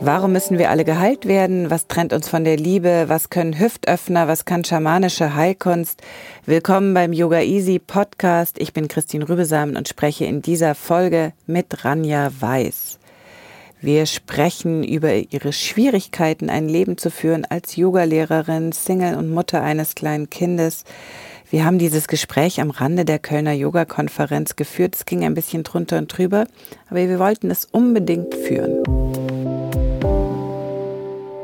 Warum 0.00 0.32
müssen 0.32 0.56
wir 0.58 0.70
alle 0.70 0.86
geheilt 0.86 1.26
werden? 1.26 1.70
Was 1.70 1.86
trennt 1.86 2.14
uns 2.14 2.30
von 2.30 2.42
der 2.42 2.56
Liebe? 2.56 3.04
Was 3.08 3.28
können 3.28 3.58
Hüftöffner? 3.58 4.26
Was 4.26 4.46
kann 4.46 4.64
schamanische 4.64 5.34
Heilkunst? 5.34 6.00
Willkommen 6.46 6.94
beim 6.94 7.12
Yoga 7.12 7.42
Easy 7.42 7.78
Podcast. 7.78 8.58
Ich 8.58 8.72
bin 8.72 8.88
Christine 8.88 9.28
Rübesamen 9.28 9.76
und 9.76 9.86
spreche 9.86 10.24
in 10.24 10.40
dieser 10.40 10.74
Folge 10.74 11.34
mit 11.46 11.84
Ranja 11.84 12.30
Weiß. 12.40 12.97
Wir 13.80 14.06
sprechen 14.06 14.82
über 14.82 15.14
ihre 15.14 15.52
Schwierigkeiten, 15.52 16.50
ein 16.50 16.68
Leben 16.68 16.98
zu 16.98 17.12
führen 17.12 17.44
als 17.48 17.76
Yogalehrerin, 17.76 18.72
Single 18.72 19.14
und 19.14 19.30
Mutter 19.30 19.62
eines 19.62 19.94
kleinen 19.94 20.28
Kindes. 20.30 20.82
Wir 21.48 21.64
haben 21.64 21.78
dieses 21.78 22.08
Gespräch 22.08 22.60
am 22.60 22.70
Rande 22.70 23.04
der 23.04 23.20
Kölner 23.20 23.52
Yoga-Konferenz 23.52 24.56
geführt. 24.56 24.96
Es 24.96 25.04
ging 25.04 25.24
ein 25.24 25.34
bisschen 25.34 25.62
drunter 25.62 25.98
und 25.98 26.08
drüber, 26.08 26.48
aber 26.90 27.08
wir 27.08 27.20
wollten 27.20 27.52
es 27.52 27.66
unbedingt 27.66 28.34
führen. 28.34 28.82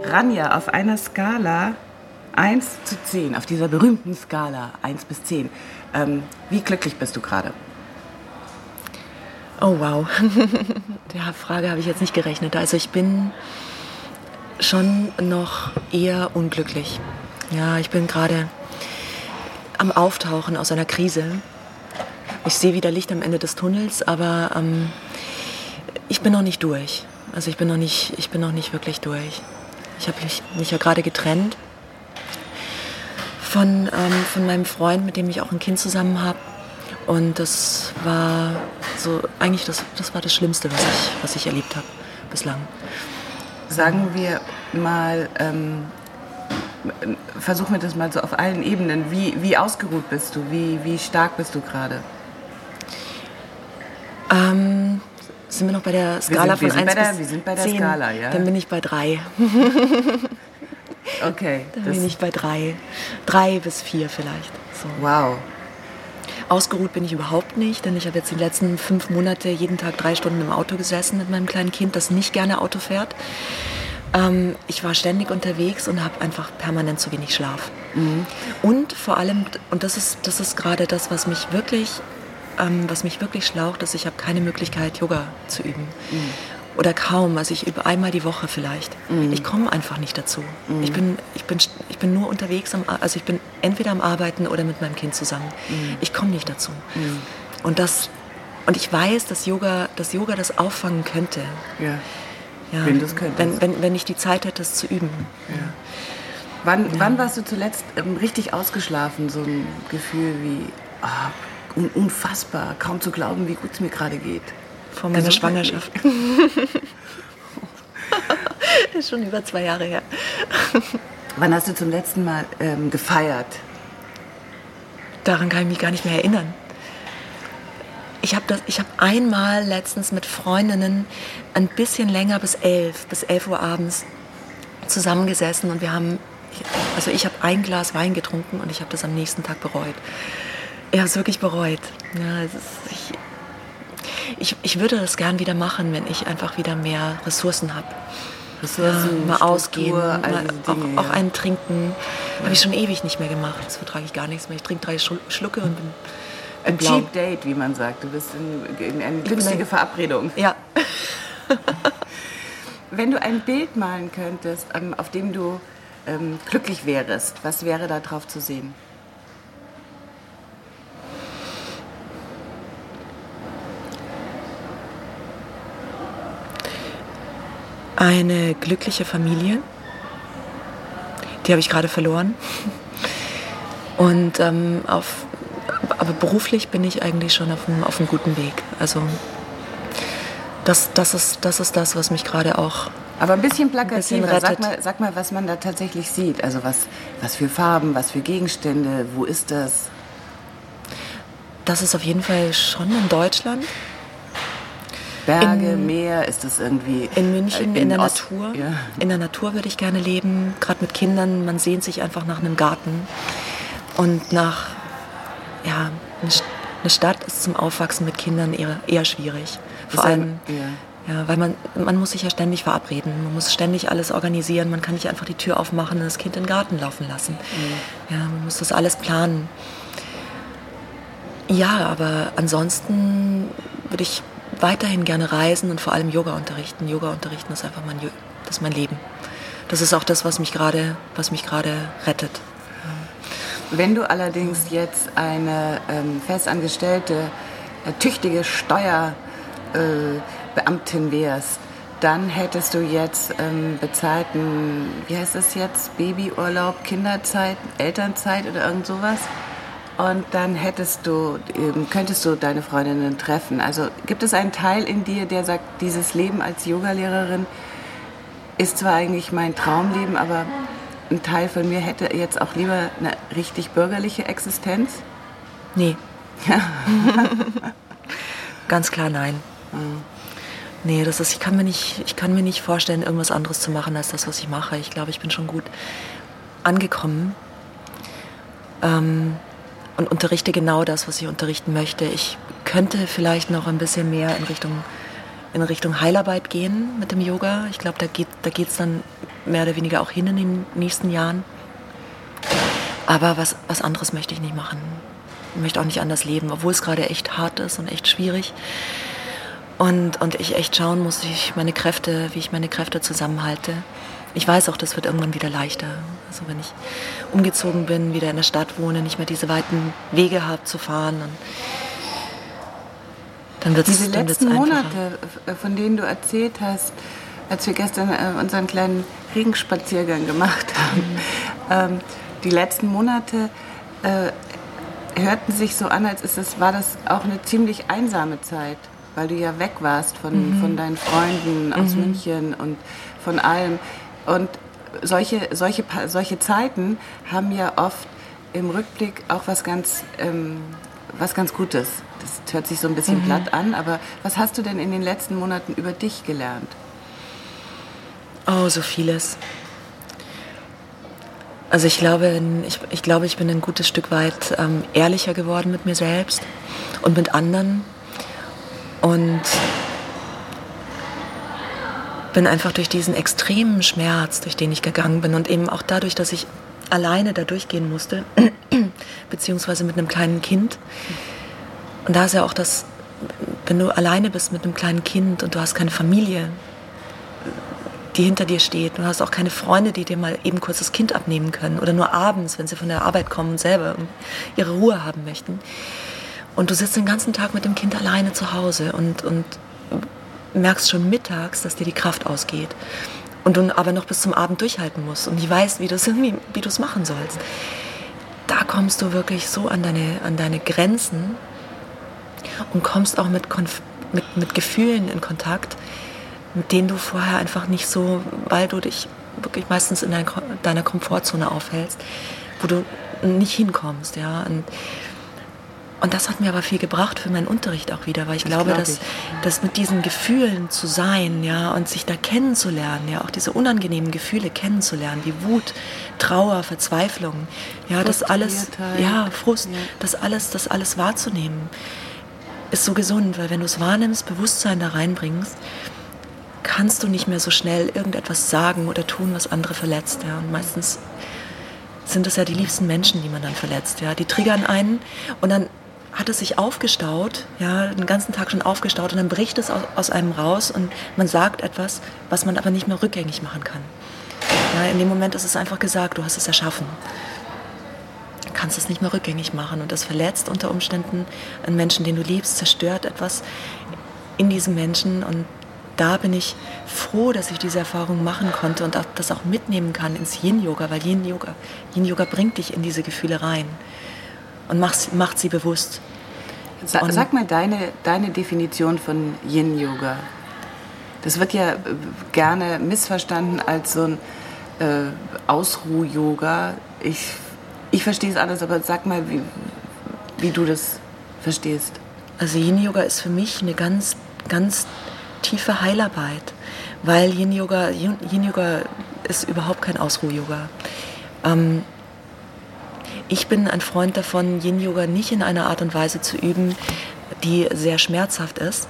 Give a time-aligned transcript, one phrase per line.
[0.02, 1.76] Ranja, auf einer Skala
[2.34, 5.50] 1 zu 10, auf dieser berühmten Skala 1 bis 10,
[5.94, 7.52] ähm, wie glücklich bist du gerade?
[9.60, 10.06] Oh wow,
[11.14, 12.56] der Frage habe ich jetzt nicht gerechnet.
[12.56, 13.30] Also ich bin
[14.60, 17.00] schon noch eher unglücklich.
[17.50, 18.48] Ja, ich bin gerade
[19.78, 21.24] am Auftauchen aus einer Krise.
[22.46, 24.90] Ich sehe wieder Licht am Ende des Tunnels, aber ähm,
[26.08, 27.04] ich bin noch nicht durch.
[27.34, 29.40] Also ich bin noch nicht, ich bin noch nicht wirklich durch.
[29.98, 31.56] Ich habe mich, mich, ja gerade getrennt
[33.40, 36.38] von, ähm, von meinem Freund, mit dem ich auch ein Kind zusammen habe.
[37.06, 38.52] Und das war
[38.98, 41.86] so eigentlich das, das war das Schlimmste, was ich, was ich erlebt habe
[42.30, 42.60] bislang.
[43.68, 44.40] Sagen wir
[44.72, 45.84] mal, ähm,
[47.38, 49.10] versuchen wir das mal so auf allen Ebenen.
[49.10, 50.44] Wie, wie ausgeruht bist du?
[50.50, 52.00] Wie, wie stark bist du gerade?
[54.30, 55.00] Ähm,
[55.48, 57.54] sind wir noch bei der Skala wir sind, von 1 der, bis Wir sind bei
[57.54, 58.30] der 10, Skala, ja.
[58.30, 59.20] Dann bin ich bei 3.
[61.28, 61.66] okay.
[61.74, 62.74] Dann bin ich bei 3.
[63.26, 64.52] 3 bis 4 vielleicht.
[64.72, 64.88] So.
[65.00, 65.36] Wow.
[66.48, 69.96] Ausgeruht bin ich überhaupt nicht, denn ich habe jetzt die letzten fünf Monate jeden Tag
[69.96, 73.14] drei Stunden im Auto gesessen mit meinem kleinen Kind, das nicht gerne Auto fährt.
[74.12, 77.70] Ähm, ich war ständig unterwegs und habe einfach permanent zu wenig Schlaf.
[77.94, 78.26] Mhm.
[78.62, 81.90] Und vor allem, und das ist, das ist gerade das, was mich wirklich,
[82.58, 85.88] ähm, was mich wirklich schlaucht, ist, ich habe keine Möglichkeit, Yoga zu üben.
[86.10, 87.38] Mhm oder kaum.
[87.38, 88.96] Also ich übe einmal die Woche vielleicht.
[89.10, 89.32] Mhm.
[89.32, 90.42] Ich komme einfach nicht dazu.
[90.68, 90.82] Mhm.
[90.82, 91.58] Ich, bin, ich, bin,
[91.88, 95.14] ich bin nur unterwegs, am, also ich bin entweder am Arbeiten oder mit meinem Kind
[95.14, 95.48] zusammen.
[95.68, 95.96] Mhm.
[96.00, 96.70] Ich komme nicht dazu.
[96.94, 97.20] Mhm.
[97.62, 98.10] Und, das,
[98.66, 101.40] und ich weiß, dass Yoga, dass Yoga das auffangen könnte.
[101.78, 101.98] Ja.
[102.72, 103.38] ja wenn, das könnte.
[103.38, 105.10] Wenn, wenn, wenn ich die Zeit hätte, es zu üben.
[105.48, 105.54] Ja.
[106.64, 106.92] Wann, ja.
[106.98, 109.28] wann warst du zuletzt ähm, richtig ausgeschlafen?
[109.28, 110.66] So ein Gefühl wie
[111.02, 114.42] oh, unfassbar, kaum zu glauben, wie gut es mir gerade geht
[114.94, 115.90] vor meiner Schwangerschaft.
[118.92, 120.02] das ist schon über zwei Jahre her.
[121.36, 123.46] Wann hast du zum letzten Mal ähm, gefeiert?
[125.24, 126.52] Daran kann ich mich gar nicht mehr erinnern.
[128.22, 131.06] Ich habe hab einmal letztens mit Freundinnen
[131.52, 134.04] ein bisschen länger bis elf, bis elf Uhr abends
[134.86, 136.18] zusammengesessen und wir haben,
[136.96, 139.94] also ich habe ein Glas Wein getrunken und ich habe das am nächsten Tag bereut.
[140.90, 141.80] Ich habe es wirklich bereut.
[142.18, 143.12] Ja, es ist, ich,
[144.38, 147.86] ich, ich würde das gern wieder machen, wenn ich einfach wieder mehr Ressourcen habe.
[148.62, 151.94] Ressourcen, mal Struktur, ausgehen, mal Dinge, auch, auch einen trinken.
[152.38, 152.44] Ja.
[152.44, 153.58] Habe ich schon ewig nicht mehr gemacht.
[153.64, 154.56] Das vertrage ich gar nichts mehr.
[154.56, 155.90] Ich trinke drei Schlucke und bin.
[156.64, 158.04] Ein Cheap Date, wie man sagt.
[158.04, 160.30] Du bist in, in eine günstige Verabredung.
[160.36, 160.54] Ja.
[162.90, 165.60] Wenn du ein Bild malen könntest, ähm, auf dem du
[166.06, 168.74] ähm, glücklich wärst, was wäre da drauf zu sehen?
[178.04, 179.58] Eine glückliche Familie.
[181.46, 182.34] Die habe ich gerade verloren.
[183.96, 185.26] Und ähm, auf,
[185.98, 188.54] aber beruflich bin ich eigentlich schon auf einem, auf einem guten Weg.
[188.78, 189.02] Also
[190.64, 192.90] das, das, ist, das ist das, was mich gerade auch.
[193.20, 194.40] Aber ein bisschen plakativer.
[194.40, 196.42] Sag mal, sag mal, was man da tatsächlich sieht.
[196.42, 196.86] Also was,
[197.20, 199.88] was für Farben, was für Gegenstände, wo ist das?
[201.64, 203.64] Das ist auf jeden Fall schon in Deutschland.
[205.26, 206.28] Berge, in, Meer?
[206.28, 208.54] Ist das irgendwie in München in, in der Ost Natur?
[208.54, 208.72] Ja.
[208.98, 211.44] In der Natur würde ich gerne leben, gerade mit Kindern.
[211.44, 213.06] Man sehnt sich einfach nach einem Garten
[213.96, 214.68] und nach
[215.64, 215.90] ja
[216.84, 219.58] eine Stadt ist zum Aufwachsen mit Kindern eher, eher schwierig.
[219.88, 221.14] Vor allem, ja.
[221.14, 221.28] ja.
[221.28, 223.24] weil man, man muss sich ja ständig verabreden.
[223.24, 224.68] Man muss ständig alles organisieren.
[224.68, 227.32] Man kann nicht einfach die Tür aufmachen und das Kind in den Garten laufen lassen.
[227.32, 228.14] Mhm.
[228.14, 229.48] Ja, man muss das alles planen.
[231.48, 233.48] Ja, aber ansonsten
[233.88, 234.22] würde ich
[234.60, 236.88] weiterhin gerne reisen und vor allem Yoga unterrichten.
[236.88, 237.98] Yoga unterrichten ist einfach mein,
[238.46, 238.98] das mein Leben.
[239.68, 242.40] Das ist auch das, was mich gerade, was mich gerade rettet.
[243.70, 247.30] Wenn du allerdings jetzt eine ähm, festangestellte,
[247.86, 249.14] äh, tüchtige Steuerbeamtin
[251.08, 251.58] äh, wärst,
[252.00, 258.86] dann hättest du jetzt ähm, bezahlten, wie heißt das jetzt, Babyurlaub, Kinderzeit, Elternzeit oder irgend
[258.86, 259.18] sowas.
[259.96, 263.60] Und dann hättest du, ähm, könntest du deine Freundinnen treffen.
[263.60, 267.46] Also gibt es einen Teil in dir, der sagt, dieses Leben als Yogalehrerin
[268.58, 270.46] ist zwar eigentlich mein Traumleben, aber
[271.10, 274.90] ein Teil von mir hätte jetzt auch lieber eine richtig bürgerliche Existenz?
[275.76, 275.96] Nee.
[278.68, 279.40] Ganz klar nein.
[279.72, 280.02] Mhm.
[280.82, 283.70] Nee, das ist, ich kann, mir nicht, ich kann mir nicht vorstellen, irgendwas anderes zu
[283.70, 284.76] machen als das, was ich mache.
[284.76, 285.64] Ich glaube, ich bin schon gut
[286.62, 287.34] angekommen
[288.84, 289.36] ähm,
[289.96, 292.04] und unterrichte genau das, was ich unterrichten möchte.
[292.04, 294.82] Ich könnte vielleicht noch ein bisschen mehr in Richtung
[295.52, 297.66] in Richtung Heilarbeit gehen mit dem Yoga.
[297.70, 299.04] Ich glaube, da geht es da geht's dann
[299.46, 301.44] mehr oder weniger auch hin in den nächsten Jahren.
[303.06, 304.78] Aber was, was anderes möchte ich nicht machen.
[305.54, 308.52] Ich möchte auch nicht anders leben, obwohl es gerade echt hart ist und echt schwierig.
[309.78, 313.74] Und, und ich echt schauen muss, wie ich meine Kräfte, wie ich meine Kräfte zusammenhalte.
[314.34, 315.86] Ich weiß auch, das wird irgendwann wieder leichter.
[316.28, 316.72] Also wenn ich
[317.32, 321.22] umgezogen bin, wieder in der Stadt wohne, nicht mehr diese weiten Wege habe zu fahren.
[321.22, 321.30] Und
[323.60, 326.92] dann wird's, Diese dann letzten Monate, äh, von denen du erzählt hast,
[327.48, 329.04] als wir gestern äh, unseren kleinen
[329.34, 331.94] Regenspaziergang gemacht haben, mhm.
[331.94, 332.00] ähm,
[332.42, 333.48] die letzten Monate
[334.02, 334.32] äh,
[335.20, 338.78] hörten sich so an, als ist es, war das auch eine ziemlich einsame Zeit,
[339.14, 340.60] weil du ja weg warst von, mhm.
[340.60, 342.00] von deinen Freunden aus mhm.
[342.00, 342.76] München und
[343.22, 343.78] von allem.
[344.26, 344.48] Und
[345.02, 346.98] solche, solche, solche Zeiten
[347.30, 348.08] haben ja oft
[348.52, 350.60] im Rückblick auch was ganz, ähm,
[351.18, 351.88] was ganz Gutes
[352.24, 353.26] das hört sich so ein bisschen mhm.
[353.26, 356.68] platt an, aber was hast du denn in den letzten Monaten über dich gelernt?
[358.46, 359.36] Oh, so vieles.
[361.70, 365.72] Also ich glaube, ich, ich glaube, ich bin ein gutes Stück weit ähm, ehrlicher geworden
[365.72, 366.42] mit mir selbst
[367.02, 367.82] und mit anderen.
[369.00, 369.40] Und
[372.34, 376.14] bin einfach durch diesen extremen Schmerz, durch den ich gegangen bin und eben auch dadurch,
[376.14, 376.46] dass ich
[376.90, 378.24] alleine da durchgehen musste,
[379.30, 380.78] beziehungsweise mit einem kleinen Kind,
[382.06, 382.84] und da ist ja auch das,
[383.66, 386.50] wenn du alleine bist mit einem kleinen Kind und du hast keine Familie,
[388.16, 388.98] die hinter dir steht.
[388.98, 391.92] Du hast auch keine Freunde, die dir mal eben kurz das Kind abnehmen können oder
[391.92, 393.96] nur abends, wenn sie von der Arbeit kommen und selber
[394.56, 395.58] ihre Ruhe haben möchten.
[396.54, 399.44] Und du sitzt den ganzen Tag mit dem Kind alleine zu Hause und, und
[400.54, 402.68] merkst schon mittags, dass dir die Kraft ausgeht.
[403.44, 406.06] Und du aber noch bis zum Abend durchhalten musst und nicht weißt, wie du es
[406.08, 407.38] wie es machen sollst.
[408.46, 411.36] Da kommst du wirklich so an deine, an deine Grenzen,
[412.72, 415.76] und kommst auch mit, Konf mit, mit Gefühlen in Kontakt,
[416.54, 420.26] mit denen du vorher einfach nicht so, weil du dich wirklich meistens in dein,
[420.62, 422.00] deiner Komfortzone aufhältst,
[422.60, 422.84] wo du
[423.22, 424.16] nicht hinkommst.
[424.16, 424.42] Ja?
[424.42, 424.64] Und,
[426.04, 428.52] und das hat mir aber viel gebracht für meinen Unterricht auch wieder, weil ich das
[428.52, 428.98] glaube, glaub ich.
[428.98, 429.00] dass,
[429.42, 434.10] dass mit diesen Gefühlen zu sein, ja, und sich da kennenzulernen, ja, auch diese unangenehmen
[434.10, 435.74] Gefühle kennenzulernen, wie Wut,
[436.18, 437.48] Trauer, Verzweiflung,
[437.88, 438.68] ja, das alles,
[438.98, 439.78] ja, Frust, ja.
[439.98, 441.68] das alles, das alles wahrzunehmen
[442.70, 445.56] ist so gesund, weil wenn du es wahrnimmst, Bewusstsein da reinbringst,
[446.64, 450.24] kannst du nicht mehr so schnell irgendetwas sagen oder tun, was andere verletzt.
[450.26, 450.38] Ja?
[450.38, 450.98] Und meistens
[452.04, 454.00] sind es ja die liebsten Menschen, die man dann verletzt.
[454.00, 454.14] Ja?
[454.14, 455.00] Die triggern einen
[455.40, 455.68] und dann
[456.14, 460.10] hat es sich aufgestaut, ja, den ganzen Tag schon aufgestaut und dann bricht es aus,
[460.10, 463.80] einem raus und man sagt etwas, was man aber nicht mehr rückgängig machen kann.
[464.74, 466.86] Ja, in dem Moment ist es einfach gesagt, du hast es erschaffen
[468.64, 469.82] kannst es nicht mehr rückgängig machen.
[469.82, 471.26] Und das verletzt unter Umständen
[471.66, 473.42] einen Menschen, den du liebst, zerstört etwas
[474.38, 475.22] in diesem Menschen.
[475.22, 475.44] Und
[475.98, 476.56] da bin ich
[476.86, 481.04] froh, dass ich diese Erfahrung machen konnte und das auch mitnehmen kann ins Yin-Yoga, weil
[481.04, 481.54] Yin-Yoga
[481.94, 483.66] Yin -Yoga bringt dich in diese Gefühle rein
[484.68, 486.00] und macht, macht sie bewusst.
[486.86, 490.16] Sa sag mal deine, deine Definition von Yin-Yoga.
[491.22, 491.76] Das wird ja äh,
[492.32, 494.18] gerne missverstanden als so ein
[494.78, 495.10] äh,
[495.46, 496.74] Ausruh-Yoga.
[497.00, 497.34] Ich
[497.94, 499.40] ich verstehe es alles, aber sag mal, wie,
[500.38, 500.98] wie du das
[501.40, 501.92] verstehst.
[502.40, 504.16] Also Yin Yoga ist für mich eine ganz,
[504.48, 504.88] ganz
[505.42, 506.52] tiefe Heilarbeit,
[507.04, 508.80] weil Yin Yoga, Yin Yoga
[509.28, 510.68] ist überhaupt kein Ausruh-Yoga.
[511.44, 511.84] Ähm,
[513.34, 516.76] ich bin ein Freund davon, Yin Yoga nicht in einer Art und Weise zu üben,
[517.42, 518.86] die sehr schmerzhaft ist.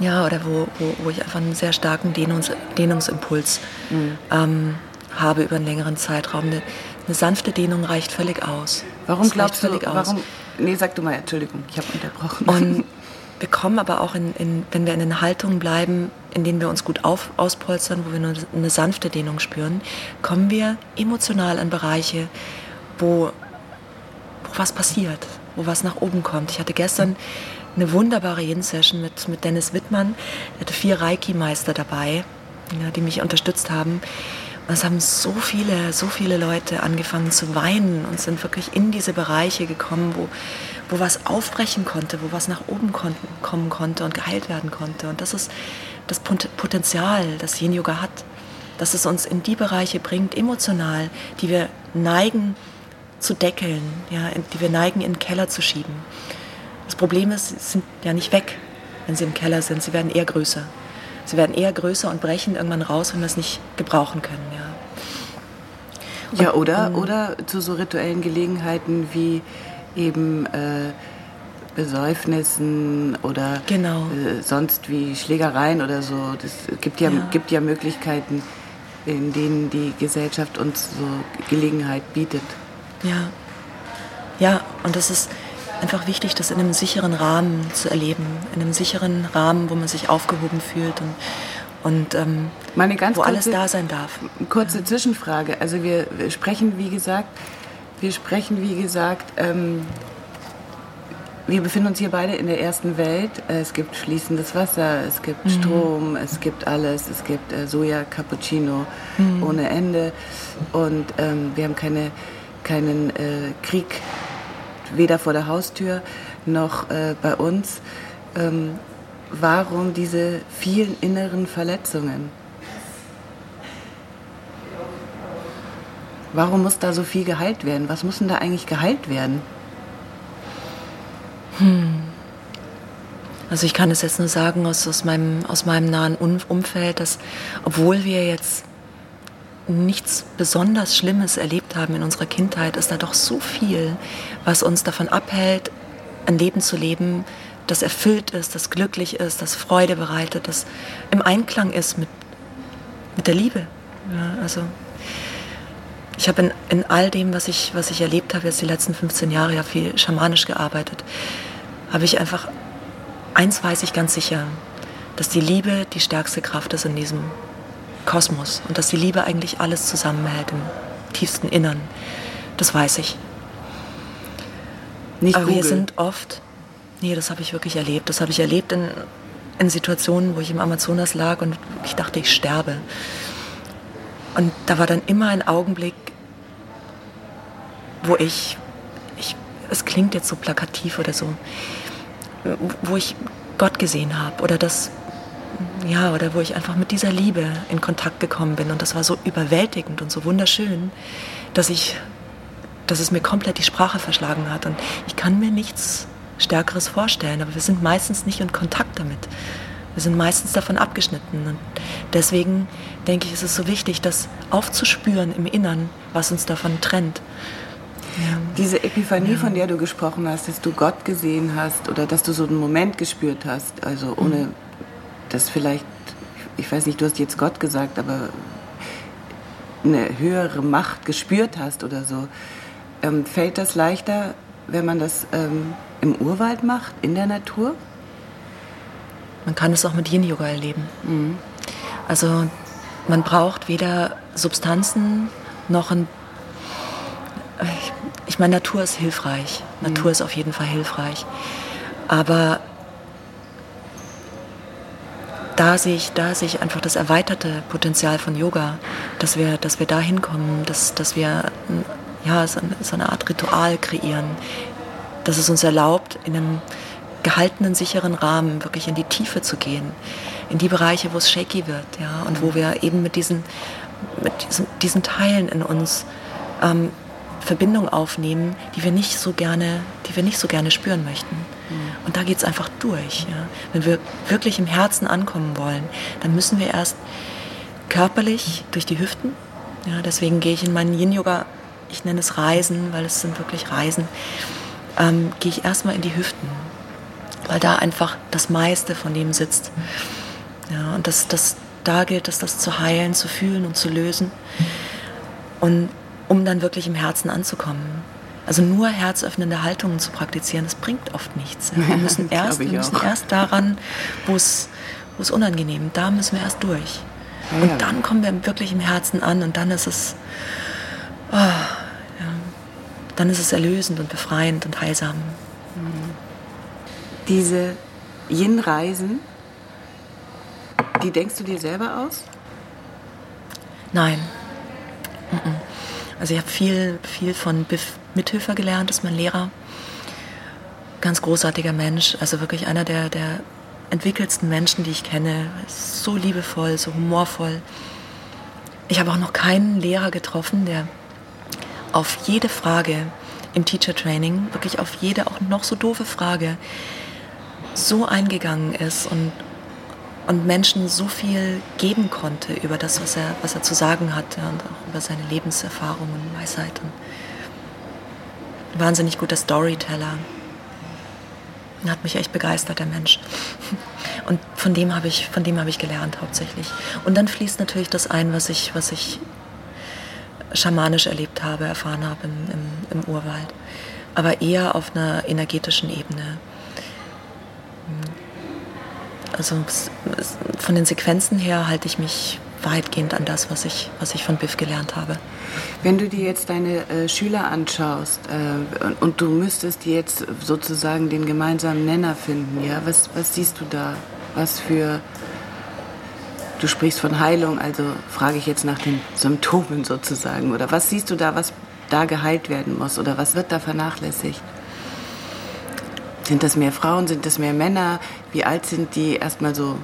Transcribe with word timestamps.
Ja, 0.00 0.24
oder 0.24 0.40
wo, 0.46 0.66
wo, 0.78 0.94
wo 1.04 1.10
ich 1.10 1.22
einfach 1.22 1.36
einen 1.36 1.54
sehr 1.54 1.74
starken 1.74 2.14
Dehnungs, 2.14 2.50
Dehnungsimpuls 2.78 3.60
mhm. 3.90 4.16
ähm, 4.30 4.74
habe 5.14 5.42
über 5.42 5.56
einen 5.56 5.66
längeren 5.66 5.98
Zeitraum. 5.98 6.44
Eine, 6.44 6.62
eine, 7.06 7.14
sanfte 7.14 7.52
Dehnung 7.52 7.84
reicht 7.84 8.12
völlig 8.12 8.48
aus. 8.48 8.84
Warum 9.06 9.24
das 9.24 9.32
glaubst 9.32 9.62
du, 9.62 9.78
warum, 9.84 10.22
nee, 10.58 10.74
sag 10.76 10.94
du 10.94 11.02
mal, 11.02 11.12
Entschuldigung, 11.12 11.64
ich 11.70 11.76
habe 11.76 11.88
unterbrochen. 11.92 12.48
Und 12.48 12.84
wir 13.40 13.48
kommen 13.50 13.78
aber 13.78 14.00
auch, 14.00 14.14
in, 14.14 14.32
in, 14.38 14.64
wenn 14.70 14.86
wir 14.86 14.94
in 14.94 15.00
den 15.00 15.20
Haltungen 15.20 15.58
bleiben, 15.58 16.10
in 16.32 16.44
denen 16.44 16.60
wir 16.62 16.70
uns 16.70 16.82
gut 16.82 17.04
auf, 17.04 17.28
auspolstern, 17.36 18.04
wo 18.06 18.12
wir 18.12 18.20
nur 18.20 18.32
eine 18.54 18.70
sanfte 18.70 19.10
Dehnung 19.10 19.38
spüren, 19.38 19.82
kommen 20.22 20.48
wir 20.48 20.78
emotional 20.96 21.58
in 21.58 21.68
Bereiche, 21.68 22.28
wo, 22.98 23.32
wo 24.44 24.58
was 24.58 24.72
passiert, 24.72 25.26
wo 25.56 25.66
was 25.66 25.84
nach 25.84 25.96
oben 26.00 26.22
kommt. 26.22 26.50
Ich 26.50 26.58
hatte 26.58 26.72
gestern 26.72 27.16
eine 27.76 27.92
wunderbare 27.92 28.42
Yin-Session 28.42 29.00
mit, 29.00 29.28
mit 29.28 29.44
Dennis 29.44 29.72
Wittmann. 29.72 30.14
Er 30.56 30.60
hatte 30.62 30.72
vier 30.72 31.00
Reiki-Meister 31.00 31.74
dabei, 31.74 32.24
ja, 32.82 32.90
die 32.94 33.00
mich 33.00 33.22
unterstützt 33.22 33.70
haben. 33.70 34.00
Und 34.66 34.74
es 34.74 34.84
haben 34.84 35.00
so 35.00 35.32
viele, 35.32 35.94
so 35.94 36.08
viele 36.08 36.36
Leute 36.36 36.82
angefangen 36.82 37.30
zu 37.30 37.54
weinen 37.54 38.04
und 38.04 38.20
sind 38.20 38.42
wirklich 38.42 38.76
in 38.76 38.90
diese 38.90 39.14
Bereiche 39.14 39.64
gekommen, 39.64 40.14
wo, 40.14 40.28
wo 40.90 41.00
was 41.00 41.24
aufbrechen 41.24 41.86
konnte, 41.86 42.20
wo 42.20 42.32
was 42.32 42.48
nach 42.48 42.62
oben 42.66 42.92
konnten, 42.92 43.26
kommen 43.40 43.70
konnte 43.70 44.04
und 44.04 44.12
geheilt 44.12 44.50
werden 44.50 44.70
konnte. 44.70 45.08
Und 45.08 45.22
das 45.22 45.32
ist 45.32 45.50
das 46.06 46.20
Potenzial, 46.20 47.24
das 47.38 47.60
Yin 47.62 47.72
Yoga 47.72 48.02
hat, 48.02 48.10
dass 48.76 48.92
es 48.92 49.06
uns 49.06 49.24
in 49.24 49.42
die 49.42 49.56
Bereiche 49.56 50.00
bringt, 50.00 50.36
emotional, 50.36 51.08
die 51.40 51.48
wir 51.48 51.70
neigen 51.94 52.54
zu 53.18 53.34
deckeln, 53.34 53.82
ja, 54.10 54.30
die 54.52 54.60
wir 54.60 54.70
neigen 54.70 55.00
in 55.00 55.14
den 55.14 55.18
Keller 55.18 55.48
zu 55.48 55.62
schieben. 55.62 55.94
Das 56.86 56.94
Problem 56.94 57.30
ist, 57.30 57.48
sie 57.48 57.56
sind 57.58 57.84
ja 58.02 58.12
nicht 58.12 58.32
weg, 58.32 58.56
wenn 59.06 59.16
sie 59.16 59.24
im 59.24 59.34
Keller 59.34 59.62
sind. 59.62 59.82
Sie 59.82 59.92
werden 59.92 60.10
eher 60.10 60.24
größer. 60.24 60.62
Sie 61.24 61.36
werden 61.36 61.54
eher 61.54 61.72
größer 61.72 62.10
und 62.10 62.20
brechen 62.20 62.56
irgendwann 62.56 62.82
raus, 62.82 63.12
wenn 63.12 63.20
wir 63.20 63.26
es 63.26 63.36
nicht 63.36 63.60
gebrauchen 63.76 64.22
können. 64.22 64.46
Ja, 66.32 66.44
ja 66.44 66.54
oder, 66.54 66.92
oder 66.94 67.36
zu 67.46 67.60
so 67.60 67.74
rituellen 67.74 68.22
Gelegenheiten 68.22 69.08
wie 69.12 69.42
eben 69.94 70.46
äh, 70.46 70.92
Besäufnissen 71.76 73.16
oder 73.22 73.60
genau. 73.66 74.06
äh, 74.06 74.42
sonst 74.42 74.88
wie 74.88 75.14
Schlägereien 75.14 75.82
oder 75.82 76.02
so. 76.02 76.34
Das 76.40 76.52
gibt 76.80 77.00
ja, 77.00 77.10
ja, 77.10 77.28
gibt 77.30 77.50
ja 77.50 77.60
Möglichkeiten, 77.60 78.42
in 79.04 79.32
denen 79.32 79.70
die 79.70 79.92
Gesellschaft 79.98 80.58
uns 80.58 80.88
so 80.98 81.06
Gelegenheit 81.50 82.14
bietet. 82.14 82.42
Ja, 83.02 83.28
ja, 84.38 84.60
und 84.84 84.96
das 84.96 85.10
ist 85.10 85.30
einfach 85.80 86.06
wichtig, 86.06 86.34
das 86.34 86.50
in 86.50 86.60
einem 86.60 86.72
sicheren 86.72 87.12
Rahmen 87.12 87.72
zu 87.72 87.90
erleben, 87.90 88.24
in 88.54 88.62
einem 88.62 88.72
sicheren 88.72 89.26
Rahmen, 89.32 89.70
wo 89.70 89.74
man 89.74 89.88
sich 89.88 90.08
aufgehoben 90.08 90.60
fühlt 90.60 91.00
und, 91.00 91.14
und 91.92 92.14
ähm, 92.14 92.50
Meine 92.74 92.96
ganz 92.96 93.16
wo 93.16 93.22
kurze, 93.22 93.34
alles 93.34 93.50
da 93.50 93.68
sein 93.68 93.88
darf. 93.88 94.18
Kurze 94.48 94.78
ja. 94.78 94.84
Zwischenfrage. 94.84 95.60
Also 95.60 95.82
wir 95.82 96.06
sprechen, 96.30 96.78
wie 96.78 96.90
gesagt, 96.90 97.28
wir 98.00 98.12
sprechen, 98.12 98.62
wie 98.62 98.80
gesagt, 98.80 99.32
ähm, 99.36 99.84
wir 101.48 101.62
befinden 101.62 101.88
uns 101.88 101.98
hier 101.98 102.10
beide 102.10 102.34
in 102.34 102.46
der 102.46 102.60
ersten 102.60 102.98
Welt. 102.98 103.30
Es 103.48 103.72
gibt 103.72 103.96
fließendes 103.96 104.54
Wasser, 104.54 105.04
es 105.06 105.22
gibt 105.22 105.44
mhm. 105.46 105.50
Strom, 105.50 106.16
es 106.16 106.40
gibt 106.40 106.66
alles, 106.66 107.08
es 107.08 107.24
gibt 107.24 107.52
äh, 107.52 107.66
Soja, 107.66 108.04
Cappuccino 108.04 108.86
mhm. 109.16 109.42
ohne 109.42 109.68
Ende 109.70 110.12
und 110.72 111.06
ähm, 111.16 111.52
wir 111.54 111.64
haben 111.64 111.74
keine, 111.74 112.10
keinen 112.64 113.10
äh, 113.10 113.52
Krieg 113.62 114.00
weder 114.94 115.18
vor 115.18 115.32
der 115.32 115.46
Haustür 115.46 116.02
noch 116.46 116.90
äh, 116.90 117.14
bei 117.20 117.34
uns. 117.34 117.80
Ähm, 118.36 118.78
warum 119.30 119.94
diese 119.94 120.40
vielen 120.58 120.96
inneren 121.00 121.46
Verletzungen? 121.46 122.30
Warum 126.32 126.62
muss 126.62 126.78
da 126.78 126.92
so 126.92 127.04
viel 127.04 127.24
geheilt 127.24 127.64
werden? 127.64 127.88
Was 127.88 128.04
muss 128.04 128.18
denn 128.18 128.28
da 128.28 128.36
eigentlich 128.36 128.66
geheilt 128.66 129.08
werden? 129.08 129.40
Hm. 131.58 132.02
Also 133.50 133.64
ich 133.64 133.72
kann 133.72 133.90
es 133.90 134.02
jetzt 134.02 134.18
nur 134.18 134.28
sagen 134.28 134.66
aus, 134.66 134.86
aus, 134.86 135.04
meinem, 135.04 135.44
aus 135.46 135.64
meinem 135.64 135.88
nahen 135.88 136.16
Umfeld, 136.16 137.00
dass 137.00 137.18
obwohl 137.64 138.04
wir 138.04 138.26
jetzt 138.26 138.64
nichts 139.68 140.24
besonders 140.36 140.96
Schlimmes 140.96 141.36
erlebt 141.36 141.76
haben 141.76 141.94
in 141.94 142.02
unserer 142.02 142.26
Kindheit, 142.26 142.76
ist 142.76 142.90
da 142.90 142.96
doch 142.96 143.14
so 143.14 143.38
viel, 143.40 143.96
was 144.44 144.62
uns 144.62 144.82
davon 144.82 145.08
abhält, 145.08 145.70
ein 146.26 146.38
Leben 146.38 146.60
zu 146.60 146.76
leben, 146.76 147.24
das 147.66 147.82
erfüllt 147.82 148.30
ist, 148.30 148.54
das 148.54 148.70
glücklich 148.70 149.20
ist, 149.20 149.42
das 149.42 149.54
Freude 149.54 149.96
bereitet, 149.96 150.48
das 150.48 150.66
im 151.10 151.22
Einklang 151.22 151.70
ist 151.70 151.98
mit, 151.98 152.08
mit 153.16 153.26
der 153.26 153.34
Liebe. 153.34 153.66
Ja, 154.12 154.42
also 154.42 154.62
ich 156.16 156.28
habe 156.28 156.42
in, 156.42 156.52
in 156.70 156.84
all 156.86 157.10
dem, 157.10 157.32
was 157.32 157.46
ich, 157.46 157.72
was 157.74 157.90
ich 157.90 158.00
erlebt 158.00 158.34
habe, 158.34 158.46
jetzt 158.46 158.60
die 158.60 158.66
letzten 158.66 158.94
15 158.94 159.30
Jahre 159.30 159.54
ja 159.54 159.62
viel 159.62 159.96
schamanisch 159.98 160.46
gearbeitet, 160.46 161.04
habe 161.92 162.04
ich 162.04 162.18
einfach, 162.18 162.48
eins 163.34 163.62
weiß 163.62 163.82
ich 163.82 163.92
ganz 163.92 164.14
sicher, 164.14 164.44
dass 165.16 165.28
die 165.28 165.40
Liebe 165.40 165.86
die 165.92 166.00
stärkste 166.00 166.40
Kraft 166.40 166.72
ist 166.72 166.84
in 166.84 166.96
diesem 166.96 167.20
Kosmos 168.08 168.62
und 168.66 168.78
dass 168.78 168.88
die 168.88 168.96
Liebe 168.96 169.24
eigentlich 169.24 169.60
alles 169.60 169.86
zusammenhält 169.86 170.50
im 170.50 170.62
tiefsten 171.12 171.48
Innern. 171.48 171.78
Das 172.56 172.74
weiß 172.74 172.98
ich. 172.98 173.16
Nicht 175.20 175.36
Aber 175.36 175.44
Google. 175.44 175.62
wir 175.62 175.68
sind 175.68 175.92
oft, 175.96 176.40
nee, 177.02 177.14
das 177.14 177.28
habe 177.28 177.42
ich 177.42 177.52
wirklich 177.52 177.76
erlebt. 177.76 178.08
Das 178.08 178.22
habe 178.22 178.30
ich 178.30 178.40
erlebt 178.40 178.72
in, 178.72 178.88
in 179.58 179.68
Situationen, 179.68 180.36
wo 180.36 180.40
ich 180.40 180.50
im 180.50 180.58
Amazonas 180.58 181.12
lag 181.12 181.42
und 181.42 181.58
ich 181.84 181.96
dachte, 181.96 182.18
ich 182.18 182.32
sterbe. 182.32 182.76
Und 184.36 184.52
da 184.64 184.78
war 184.78 184.86
dann 184.86 185.02
immer 185.06 185.28
ein 185.28 185.46
Augenblick, 185.46 185.94
wo 188.04 188.16
ich, 188.16 188.56
ich 189.18 189.36
es 189.68 189.84
klingt 189.84 190.14
jetzt 190.14 190.28
so 190.28 190.36
plakativ 190.36 190.98
oder 190.98 191.12
so, 191.12 191.26
wo 192.82 192.96
ich 192.96 193.14
Gott 193.58 193.78
gesehen 193.78 194.18
habe 194.18 194.42
oder 194.42 194.56
das 194.56 194.90
ja, 195.86 196.12
oder 196.12 196.34
wo 196.34 196.40
ich 196.40 196.56
einfach 196.56 196.76
mit 196.76 196.90
dieser 196.90 197.12
Liebe 197.12 197.46
in 197.68 197.80
Kontakt 197.80 198.20
gekommen 198.20 198.56
bin. 198.56 198.70
Und 198.70 198.82
das 198.82 198.94
war 198.94 199.04
so 199.04 199.16
überwältigend 199.24 200.02
und 200.02 200.10
so 200.10 200.24
wunderschön, 200.24 200.90
dass 201.54 201.70
ich, 201.70 201.96
dass 202.86 203.00
es 203.00 203.10
mir 203.10 203.20
komplett 203.20 203.58
die 203.58 203.62
Sprache 203.62 203.98
verschlagen 203.98 204.50
hat. 204.50 204.66
Und 204.66 204.76
ich 205.06 205.16
kann 205.16 205.38
mir 205.38 205.50
nichts 205.50 206.08
Stärkeres 206.38 206.88
vorstellen, 206.88 207.42
aber 207.42 207.54
wir 207.54 207.62
sind 207.62 207.82
meistens 207.82 208.26
nicht 208.26 208.40
in 208.40 208.52
Kontakt 208.52 208.98
damit. 208.98 209.18
Wir 209.94 210.02
sind 210.02 210.16
meistens 210.16 210.52
davon 210.52 210.78
abgeschnitten. 210.78 211.46
Und 211.46 211.58
deswegen 212.12 212.68
denke 213.06 213.26
ich, 213.26 213.32
ist 213.32 213.42
es 213.42 213.54
so 213.54 213.66
wichtig, 213.66 214.00
das 214.00 214.28
aufzuspüren 214.50 215.34
im 215.34 215.46
Innern, 215.46 215.90
was 216.12 216.30
uns 216.30 216.46
davon 216.46 216.80
trennt. 216.80 217.20
Ja. 218.18 218.38
Diese 218.56 218.82
Epiphanie, 218.82 219.32
ja. 219.32 219.38
von 219.38 219.54
der 219.54 219.66
du 219.66 219.76
gesprochen 219.76 220.28
hast, 220.28 220.48
dass 220.48 220.60
du 220.60 220.72
Gott 220.72 221.04
gesehen 221.04 221.52
hast 221.54 221.88
oder 221.88 222.06
dass 222.06 222.22
du 222.22 222.32
so 222.32 222.44
einen 222.44 222.56
Moment 222.56 222.98
gespürt 222.98 223.44
hast, 223.44 223.84
also 223.84 224.14
ohne 224.16 224.36
mhm 224.36 224.54
das 225.28 225.48
vielleicht, 225.48 225.84
ich 226.56 226.70
weiß 226.70 226.86
nicht, 226.86 227.00
du 227.00 227.04
hast 227.04 227.18
jetzt 227.18 227.38
Gott 227.38 227.60
gesagt, 227.60 227.98
aber 227.98 228.30
eine 229.84 230.18
höhere 230.18 230.62
Macht 230.62 231.04
gespürt 231.06 231.58
hast 231.58 231.84
oder 231.84 232.04
so, 232.04 232.28
ähm, 233.02 233.24
fällt 233.24 233.58
das 233.58 233.74
leichter, 233.74 234.34
wenn 234.66 234.84
man 234.84 234.98
das 234.98 235.26
ähm, 235.32 235.74
im 236.00 236.14
Urwald 236.16 236.64
macht, 236.64 236.92
in 237.02 237.14
der 237.14 237.26
Natur? 237.26 237.74
Man 239.44 239.54
kann 239.54 239.72
es 239.72 239.84
auch 239.84 239.94
mit 239.94 240.10
Yin-Yoga 240.10 240.46
erleben. 240.46 240.82
Mhm. 241.04 241.38
Also 242.06 242.46
man 243.06 243.22
braucht 243.22 243.68
weder 243.68 244.16
Substanzen 244.34 245.28
noch 245.68 245.90
ein... 245.90 246.08
Ich, 247.62 247.92
ich 248.26 248.38
meine, 248.38 248.56
Natur 248.56 248.82
ist 248.82 248.94
hilfreich. 248.94 249.64
Natur 249.80 250.06
mhm. 250.06 250.10
ist 250.10 250.22
auf 250.22 250.32
jeden 250.32 250.52
Fall 250.52 250.66
hilfreich. 250.66 251.24
Aber 252.08 252.60
da 255.58 255.76
sehe 255.76 255.96
ich, 255.96 256.12
da 256.12 256.36
sehe 256.36 256.46
ich 256.46 256.62
einfach 256.62 256.80
das 256.80 256.94
erweiterte 256.94 257.64
Potenzial 257.68 258.18
von 258.20 258.36
Yoga, 258.36 258.78
dass 259.18 259.36
wir, 259.36 259.56
dass 259.56 259.80
wir 259.80 259.86
da 259.86 259.98
hinkommen, 259.98 260.64
dass, 260.66 260.94
dass 260.94 261.16
wir 261.16 261.50
ja, 262.24 262.46
so 262.46 262.60
eine 262.92 263.08
Art 263.10 263.28
Ritual 263.28 263.76
kreieren, 263.76 264.24
dass 265.24 265.36
es 265.36 265.50
uns 265.50 265.64
erlaubt, 265.64 266.16
in 266.24 266.36
einem 266.36 266.60
gehaltenen, 267.24 267.74
sicheren 267.74 268.14
Rahmen 268.14 268.62
wirklich 268.62 268.86
in 268.86 268.94
die 268.94 269.02
Tiefe 269.02 269.42
zu 269.42 269.56
gehen, 269.56 269.90
in 270.48 270.58
die 270.58 270.68
Bereiche, 270.68 271.12
wo 271.12 271.18
es 271.18 271.28
shaky 271.28 271.66
wird, 271.66 271.86
ja, 272.00 272.22
und 272.28 272.40
wo 272.40 272.54
wir 272.54 272.84
eben 272.84 273.02
mit 273.02 273.16
diesen, 273.16 273.42
mit 274.22 274.32
diesen, 274.48 274.66
diesen 274.80 275.02
Teilen 275.02 275.48
in 275.48 275.62
uns 275.62 276.06
ähm, 276.62 276.90
Verbindung 277.40 277.88
aufnehmen, 277.88 278.54
die 278.76 278.84
wir 278.84 278.92
nicht 278.92 279.18
so 279.18 279.32
gerne, 279.32 279.80
die 280.06 280.14
wir 280.14 280.22
nicht 280.22 280.38
so 280.38 280.46
gerne 280.46 280.70
spüren 280.70 281.04
möchten. 281.04 281.36
Und 282.06 282.16
da 282.16 282.22
geht 282.22 282.38
es 282.38 282.44
einfach 282.44 282.68
durch. 282.80 283.26
Ja. 283.30 283.46
Wenn 283.72 283.84
wir 283.84 283.98
wirklich 284.28 284.58
im 284.58 284.66
Herzen 284.66 285.06
ankommen 285.06 285.56
wollen, 285.56 285.84
dann 286.20 286.34
müssen 286.34 286.58
wir 286.58 286.68
erst 286.72 286.96
körperlich 287.88 288.64
durch 288.70 288.86
die 288.86 288.98
Hüften. 288.98 289.34
Ja, 289.86 290.02
deswegen 290.02 290.40
gehe 290.40 290.52
ich 290.52 290.64
in 290.64 290.72
meinen 290.72 290.98
Yin-Yoga, 290.98 291.46
ich 291.90 292.04
nenne 292.04 292.20
es 292.20 292.36
Reisen, 292.36 292.92
weil 292.92 293.04
es 293.04 293.20
sind 293.20 293.38
wirklich 293.38 293.70
Reisen, 293.70 294.06
ähm, 294.98 295.32
gehe 295.40 295.50
ich 295.50 295.64
erstmal 295.64 295.94
in 295.94 296.02
die 296.02 296.14
Hüften, 296.14 296.48
weil 297.46 297.60
da 297.60 297.76
einfach 297.76 298.16
das 298.30 298.50
meiste 298.50 298.94
von 298.94 299.14
dem 299.14 299.32
sitzt. 299.32 299.70
Ja, 300.70 300.94
und 300.94 301.06
das, 301.06 301.28
das, 301.28 301.56
da 301.84 302.04
gilt 302.04 302.28
es, 302.28 302.38
das 302.38 302.58
zu 302.58 302.78
heilen, 302.80 303.14
zu 303.14 303.28
fühlen 303.28 303.64
und 303.64 303.76
zu 303.76 303.88
lösen. 303.88 304.30
Und 305.60 305.88
um 306.28 306.44
dann 306.44 306.60
wirklich 306.60 306.86
im 306.86 306.94
Herzen 306.94 307.30
anzukommen. 307.30 308.02
Also 308.48 308.62
nur 308.62 308.88
herzöffnende 308.88 309.62
Haltungen 309.62 309.98
zu 309.98 310.10
praktizieren, 310.10 310.64
das 310.64 310.74
bringt 310.74 311.12
oft 311.12 311.36
nichts. 311.36 311.70
Wir 311.76 311.98
müssen 311.98 312.30
erst, 312.30 312.58
wir 312.60 312.68
müssen 312.68 312.96
erst 313.04 313.30
daran, 313.30 313.76
wo 314.26 314.34
es, 314.34 314.70
unangenehm, 315.30 315.90
da 315.92 316.10
müssen 316.10 316.36
wir 316.36 316.42
erst 316.42 316.62
durch. 316.62 317.00
Ja, 317.52 317.62
und 317.62 317.82
dann 317.82 318.02
kommen 318.02 318.22
wir 318.22 318.46
wirklich 318.46 318.72
im 318.72 318.80
Herzen 318.80 319.22
an 319.22 319.42
und 319.42 319.58
dann 319.58 319.70
ist 319.70 319.86
es, 319.86 320.14
oh, 321.30 321.36
dann 323.16 323.28
ist 323.28 323.38
es 323.38 323.52
erlösend 323.52 324.00
und 324.00 324.08
befreiend 324.08 324.64
und 324.64 324.80
heilsam. 324.80 325.16
Diese 327.26 327.74
Yin-Reisen, 328.30 329.20
die 331.02 331.10
denkst 331.10 331.34
du 331.36 331.44
dir 331.44 331.58
selber 331.58 332.06
aus? 332.06 332.22
Nein. 333.92 334.20
Also 336.20 336.34
ich 336.34 336.40
habe 336.40 336.50
viel, 336.50 336.98
viel 337.02 337.34
von 337.34 337.64
Biff 337.64 337.94
Mithöfer 338.14 338.54
gelernt, 338.54 338.90
ist 338.90 339.04
mein 339.04 339.14
Lehrer. 339.14 339.50
Ganz 341.00 341.22
großartiger 341.22 341.72
Mensch, 341.72 342.16
also 342.20 342.40
wirklich 342.40 342.66
einer 342.66 342.84
der, 342.84 343.08
der 343.08 343.40
entwickelsten 343.90 344.48
Menschen, 344.48 344.84
die 344.84 344.90
ich 344.90 345.04
kenne. 345.04 345.46
So 345.68 346.16
liebevoll, 346.16 346.76
so 346.78 346.92
humorvoll. 346.94 347.62
Ich 348.88 348.98
habe 348.98 349.12
auch 349.12 349.18
noch 349.18 349.32
keinen 349.32 349.80
Lehrer 349.80 350.10
getroffen, 350.10 350.64
der 350.64 350.88
auf 351.92 352.18
jede 352.26 352.48
Frage 352.48 353.06
im 353.54 353.64
Teacher 353.64 353.94
Training, 353.94 354.48
wirklich 354.52 354.78
auf 354.78 354.94
jede 355.00 355.26
auch 355.26 355.40
noch 355.40 355.64
so 355.64 355.76
doofe 355.76 356.04
Frage, 356.04 356.56
so 357.74 358.06
eingegangen 358.06 358.74
ist 358.74 359.06
und, 359.06 359.32
und 360.28 360.46
Menschen 360.46 360.88
so 360.88 361.08
viel 361.08 361.62
geben 361.78 362.10
konnte 362.10 362.52
über 362.52 362.76
das, 362.76 363.00
was 363.00 363.16
er, 363.16 363.34
was 363.40 363.54
er 363.54 363.62
zu 363.62 363.74
sagen 363.74 364.14
hatte 364.14 364.40
und 364.42 364.62
auch 364.62 364.88
über 364.88 365.00
seine 365.00 365.22
Lebenserfahrungen. 365.30 366.12
Und 366.12 366.38
wahnsinnig 368.78 369.16
guter 369.16 369.36
Storyteller. 369.36 370.18
Hat 371.88 372.04
mich 372.04 372.16
echt 372.16 372.30
begeistert, 372.32 372.80
der 372.80 372.86
Mensch. 372.86 373.20
Und 374.26 374.40
von 374.56 374.74
dem 374.74 374.94
habe 374.94 375.08
ich, 375.08 375.28
von 375.28 375.44
ich 375.68 375.78
gelernt 375.78 376.20
hauptsächlich. 376.20 376.66
Und 377.06 377.16
dann 377.16 377.28
fließt 377.28 377.60
natürlich 377.60 377.88
das 377.88 378.10
ein, 378.10 378.32
was 378.32 378.50
ich, 378.50 378.74
was 378.74 378.92
ich 378.92 379.20
schamanisch 380.52 381.06
erlebt 381.06 381.42
habe, 381.42 381.64
erfahren 381.66 382.04
habe 382.04 382.24
im, 382.24 382.50
im, 382.52 382.98
im 382.98 383.04
Urwald. 383.04 383.46
Aber 384.14 384.42
eher 384.42 384.74
auf 384.74 384.94
einer 384.94 385.26
energetischen 385.28 385.88
Ebene. 385.88 386.38
Also 389.36 389.56
von 390.58 390.74
den 390.74 390.84
Sequenzen 390.84 391.38
her 391.38 391.68
halte 391.68 391.86
ich 391.86 391.98
mich 391.98 392.38
weitgehend 392.62 393.14
an 393.14 393.24
das, 393.24 393.50
was 393.50 393.64
ich, 393.64 393.90
was 394.00 394.14
ich 394.14 394.24
von 394.24 394.36
Biff 394.36 394.56
gelernt 394.56 394.96
habe. 394.96 395.18
Wenn 395.82 395.98
du 395.98 396.08
dir 396.08 396.24
jetzt 396.24 396.50
deine 396.50 396.88
äh, 396.88 397.08
Schüler 397.08 397.50
anschaust 397.50 398.20
äh, 398.28 398.84
und, 398.84 399.02
und, 399.02 399.20
du 399.20 399.28
müsstest 399.28 399.86
jetzt 399.86 400.26
sozusagen 400.44 401.08
den 401.08 401.26
gemeinsamen 401.26 401.84
Nenner 401.84 402.14
finden, 402.14 402.64
ja, 402.64 402.82
was, 402.84 403.10
was 403.14 403.34
siehst 403.34 403.60
du 403.60 403.64
da? 403.70 403.94
Was 404.34 404.60
für, 404.60 405.00
du 406.60 406.66
sprichst 406.66 407.00
von 407.00 407.20
Heilung, 407.20 407.58
also 407.58 407.84
frage 408.08 408.38
ich 408.38 408.46
jetzt 408.46 408.64
nach 408.64 408.78
den 408.78 409.00
Symptomen 409.14 409.84
sozusagen, 409.84 410.52
oder 410.52 410.70
was 410.70 410.90
siehst 410.90 411.10
du 411.10 411.16
da, 411.16 411.34
was 411.34 411.52
da 411.90 412.04
geheilt 412.04 412.48
werden 412.48 412.78
muss, 412.78 412.98
oder 412.98 413.16
was 413.18 413.34
wird 413.34 413.52
da 413.52 413.58
vernachlässigt? 413.58 414.40
Sind 416.28 416.42
das 416.42 416.56
mehr 416.56 416.72
Frauen, 416.72 417.08
sind 417.08 417.24
das 417.24 417.38
mehr 417.38 417.54
Männer? 417.54 418.00
Wie 418.32 418.44
alt 418.44 418.66
sind 418.66 418.94
die? 418.96 419.16
Erstmal 419.16 419.54
so 419.54 419.78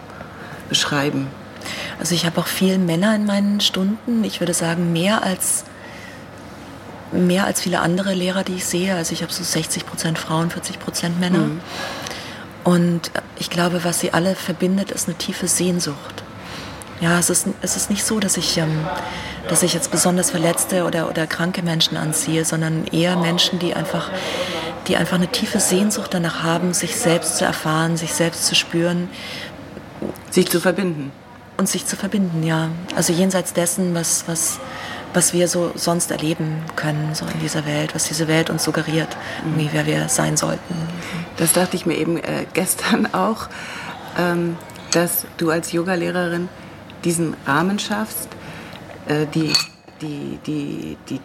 beschreiben. 0.69 1.29
Also 1.99 2.15
ich 2.15 2.27
habe 2.27 2.39
auch 2.39 2.47
viel 2.47 2.77
Männer 2.77 3.15
in 3.17 3.25
meinen 3.25 3.63
Stunden. 3.63 4.23
Ich 4.25 4.41
würde 4.41 4.53
sagen, 4.53 4.93
mehr 4.93 5.23
als, 5.23 5.65
mehr 7.13 7.47
als 7.47 7.63
viele 7.63 7.81
andere 7.81 8.13
Lehrer, 8.13 8.45
die 8.45 8.57
ich 8.57 8.67
sehe. 8.67 8.95
Also 8.95 9.15
ich 9.15 9.23
habe 9.23 9.33
so 9.33 9.43
60 9.43 9.87
Prozent 9.87 10.19
Frauen, 10.19 10.51
40 10.51 10.79
Prozent 10.81 11.19
Männer. 11.19 11.39
Mhm. 11.39 11.61
Und 12.63 13.11
ich 13.39 13.49
glaube, 13.49 13.83
was 13.83 14.01
sie 14.01 14.13
alle 14.13 14.35
verbindet, 14.35 14.91
ist 14.91 15.09
eine 15.09 15.17
tiefe 15.17 15.49
Sehnsucht. 15.49 16.25
Ja, 17.01 17.19
es 17.19 17.31
ist, 17.31 17.47
es 17.63 17.77
ist 17.77 17.89
nicht 17.89 18.05
so, 18.05 18.21
dass 18.21 18.37
ich, 18.37 18.59
ähm, 18.59 18.87
dass 19.49 19.63
ich 19.63 19.73
jetzt 19.73 19.91
besonders 19.91 20.31
verletzte 20.31 20.85
oder, 20.85 21.09
oder 21.09 21.27
kranke 21.27 21.63
Menschen 21.63 21.97
anziehe, 21.97 22.45
sondern 22.45 22.87
eher 22.87 23.17
Menschen, 23.17 23.59
die 23.59 23.75
einfach, 23.75 24.11
die 24.87 24.97
einfach 24.97 25.17
eine 25.17 25.29
tiefe 25.29 25.61
Sehnsucht 25.61 26.13
danach 26.13 26.43
haben, 26.43 26.75
sich 26.75 26.97
selbst 26.97 27.39
zu 27.39 27.45
erfahren, 27.45 27.97
sich 27.97 28.13
selbst 28.13 28.47
zu 28.47 28.55
spüren. 28.55 29.09
Sich 30.31 30.51
zu 30.51 30.61
verbinden 30.61 31.13
und 31.57 31.69
sich 31.69 31.87
zu 31.87 31.97
verbinden, 31.97 32.43
ja. 32.43 32.71
Also 32.97 33.13
jenseits 33.13 33.53
dessen, 33.53 33.95
was, 33.95 34.27
was, 34.27 34.59
was 35.13 35.33
wir 35.33 35.49
so 35.49 35.73
sonst 35.75 36.11
erleben 36.11 36.63
können, 36.77 37.15
so 37.15 37.25
in 37.27 37.41
dieser 37.41 37.65
Welt, 37.67 37.95
was 37.95 38.05
diese 38.05 38.29
Welt 38.29 38.51
uns 38.51 38.65
suggeriert, 38.65 39.17
mhm. 39.45 39.69
wer 39.73 39.87
wir 39.87 40.09
sein 40.09 40.37
sollten. 40.37 40.75
Das 41.37 41.53
dachte 41.53 41.77
ich 41.77 41.87
mir 41.87 41.97
eben 41.97 42.19
äh, 42.19 42.47
gestern 42.53 43.07
auch, 43.15 43.49
ähm, 44.19 44.57
dass 44.91 45.27
du 45.37 45.51
als 45.51 45.73
Yogalehrerin 45.73 46.49
diesen 47.05 47.37
Rahmen 47.47 47.79
schaffst, 47.79 48.29
äh, 49.07 49.27
die, 49.33 49.53
die, 50.01 50.39
die, 50.47 50.97
die 51.09 51.21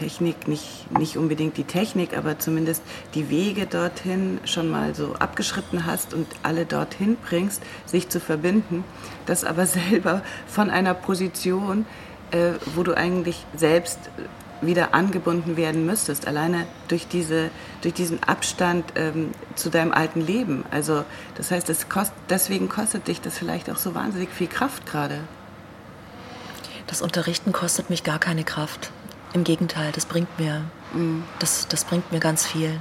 Technik, 0.00 0.48
nicht, 0.48 0.90
nicht 0.98 1.18
unbedingt 1.18 1.58
die 1.58 1.64
Technik, 1.64 2.16
aber 2.16 2.38
zumindest 2.38 2.82
die 3.14 3.28
Wege 3.28 3.66
dorthin 3.66 4.40
schon 4.46 4.70
mal 4.70 4.94
so 4.94 5.14
abgeschritten 5.18 5.84
hast 5.84 6.14
und 6.14 6.26
alle 6.42 6.64
dorthin 6.64 7.18
bringst, 7.28 7.62
sich 7.84 8.08
zu 8.08 8.18
verbinden, 8.18 8.82
das 9.26 9.44
aber 9.44 9.66
selber 9.90 10.22
von 10.46 10.70
einer 10.70 10.94
Position, 10.94 11.84
äh, 12.30 12.52
wo 12.74 12.82
du 12.82 12.96
eigentlich 12.96 13.44
selbst 13.54 13.98
wieder 14.62 14.94
angebunden 14.94 15.58
werden 15.58 15.84
müsstest, 15.84 16.26
alleine 16.26 16.66
durch, 16.88 17.06
diese, 17.06 17.50
durch 17.82 17.92
diesen 17.92 18.22
Abstand 18.22 18.92
ähm, 18.94 19.32
zu 19.54 19.68
deinem 19.68 19.92
alten 19.92 20.22
Leben. 20.22 20.64
Also 20.70 21.04
das 21.34 21.50
heißt, 21.50 21.68
das 21.68 21.90
kost, 21.90 22.12
deswegen 22.30 22.70
kostet 22.70 23.06
dich 23.06 23.20
das 23.20 23.36
vielleicht 23.36 23.70
auch 23.70 23.78
so 23.78 23.94
wahnsinnig 23.94 24.30
viel 24.30 24.48
Kraft 24.48 24.86
gerade. 24.86 25.20
Das 26.86 27.02
Unterrichten 27.02 27.52
kostet 27.52 27.90
mich 27.90 28.02
gar 28.02 28.18
keine 28.18 28.44
Kraft. 28.44 28.92
Im 29.32 29.44
Gegenteil, 29.44 29.92
das 29.92 30.06
bringt 30.06 30.38
mir, 30.38 30.62
das, 31.38 31.68
das 31.68 31.84
bringt 31.84 32.10
mir 32.10 32.20
ganz 32.20 32.46
viel. 32.46 32.80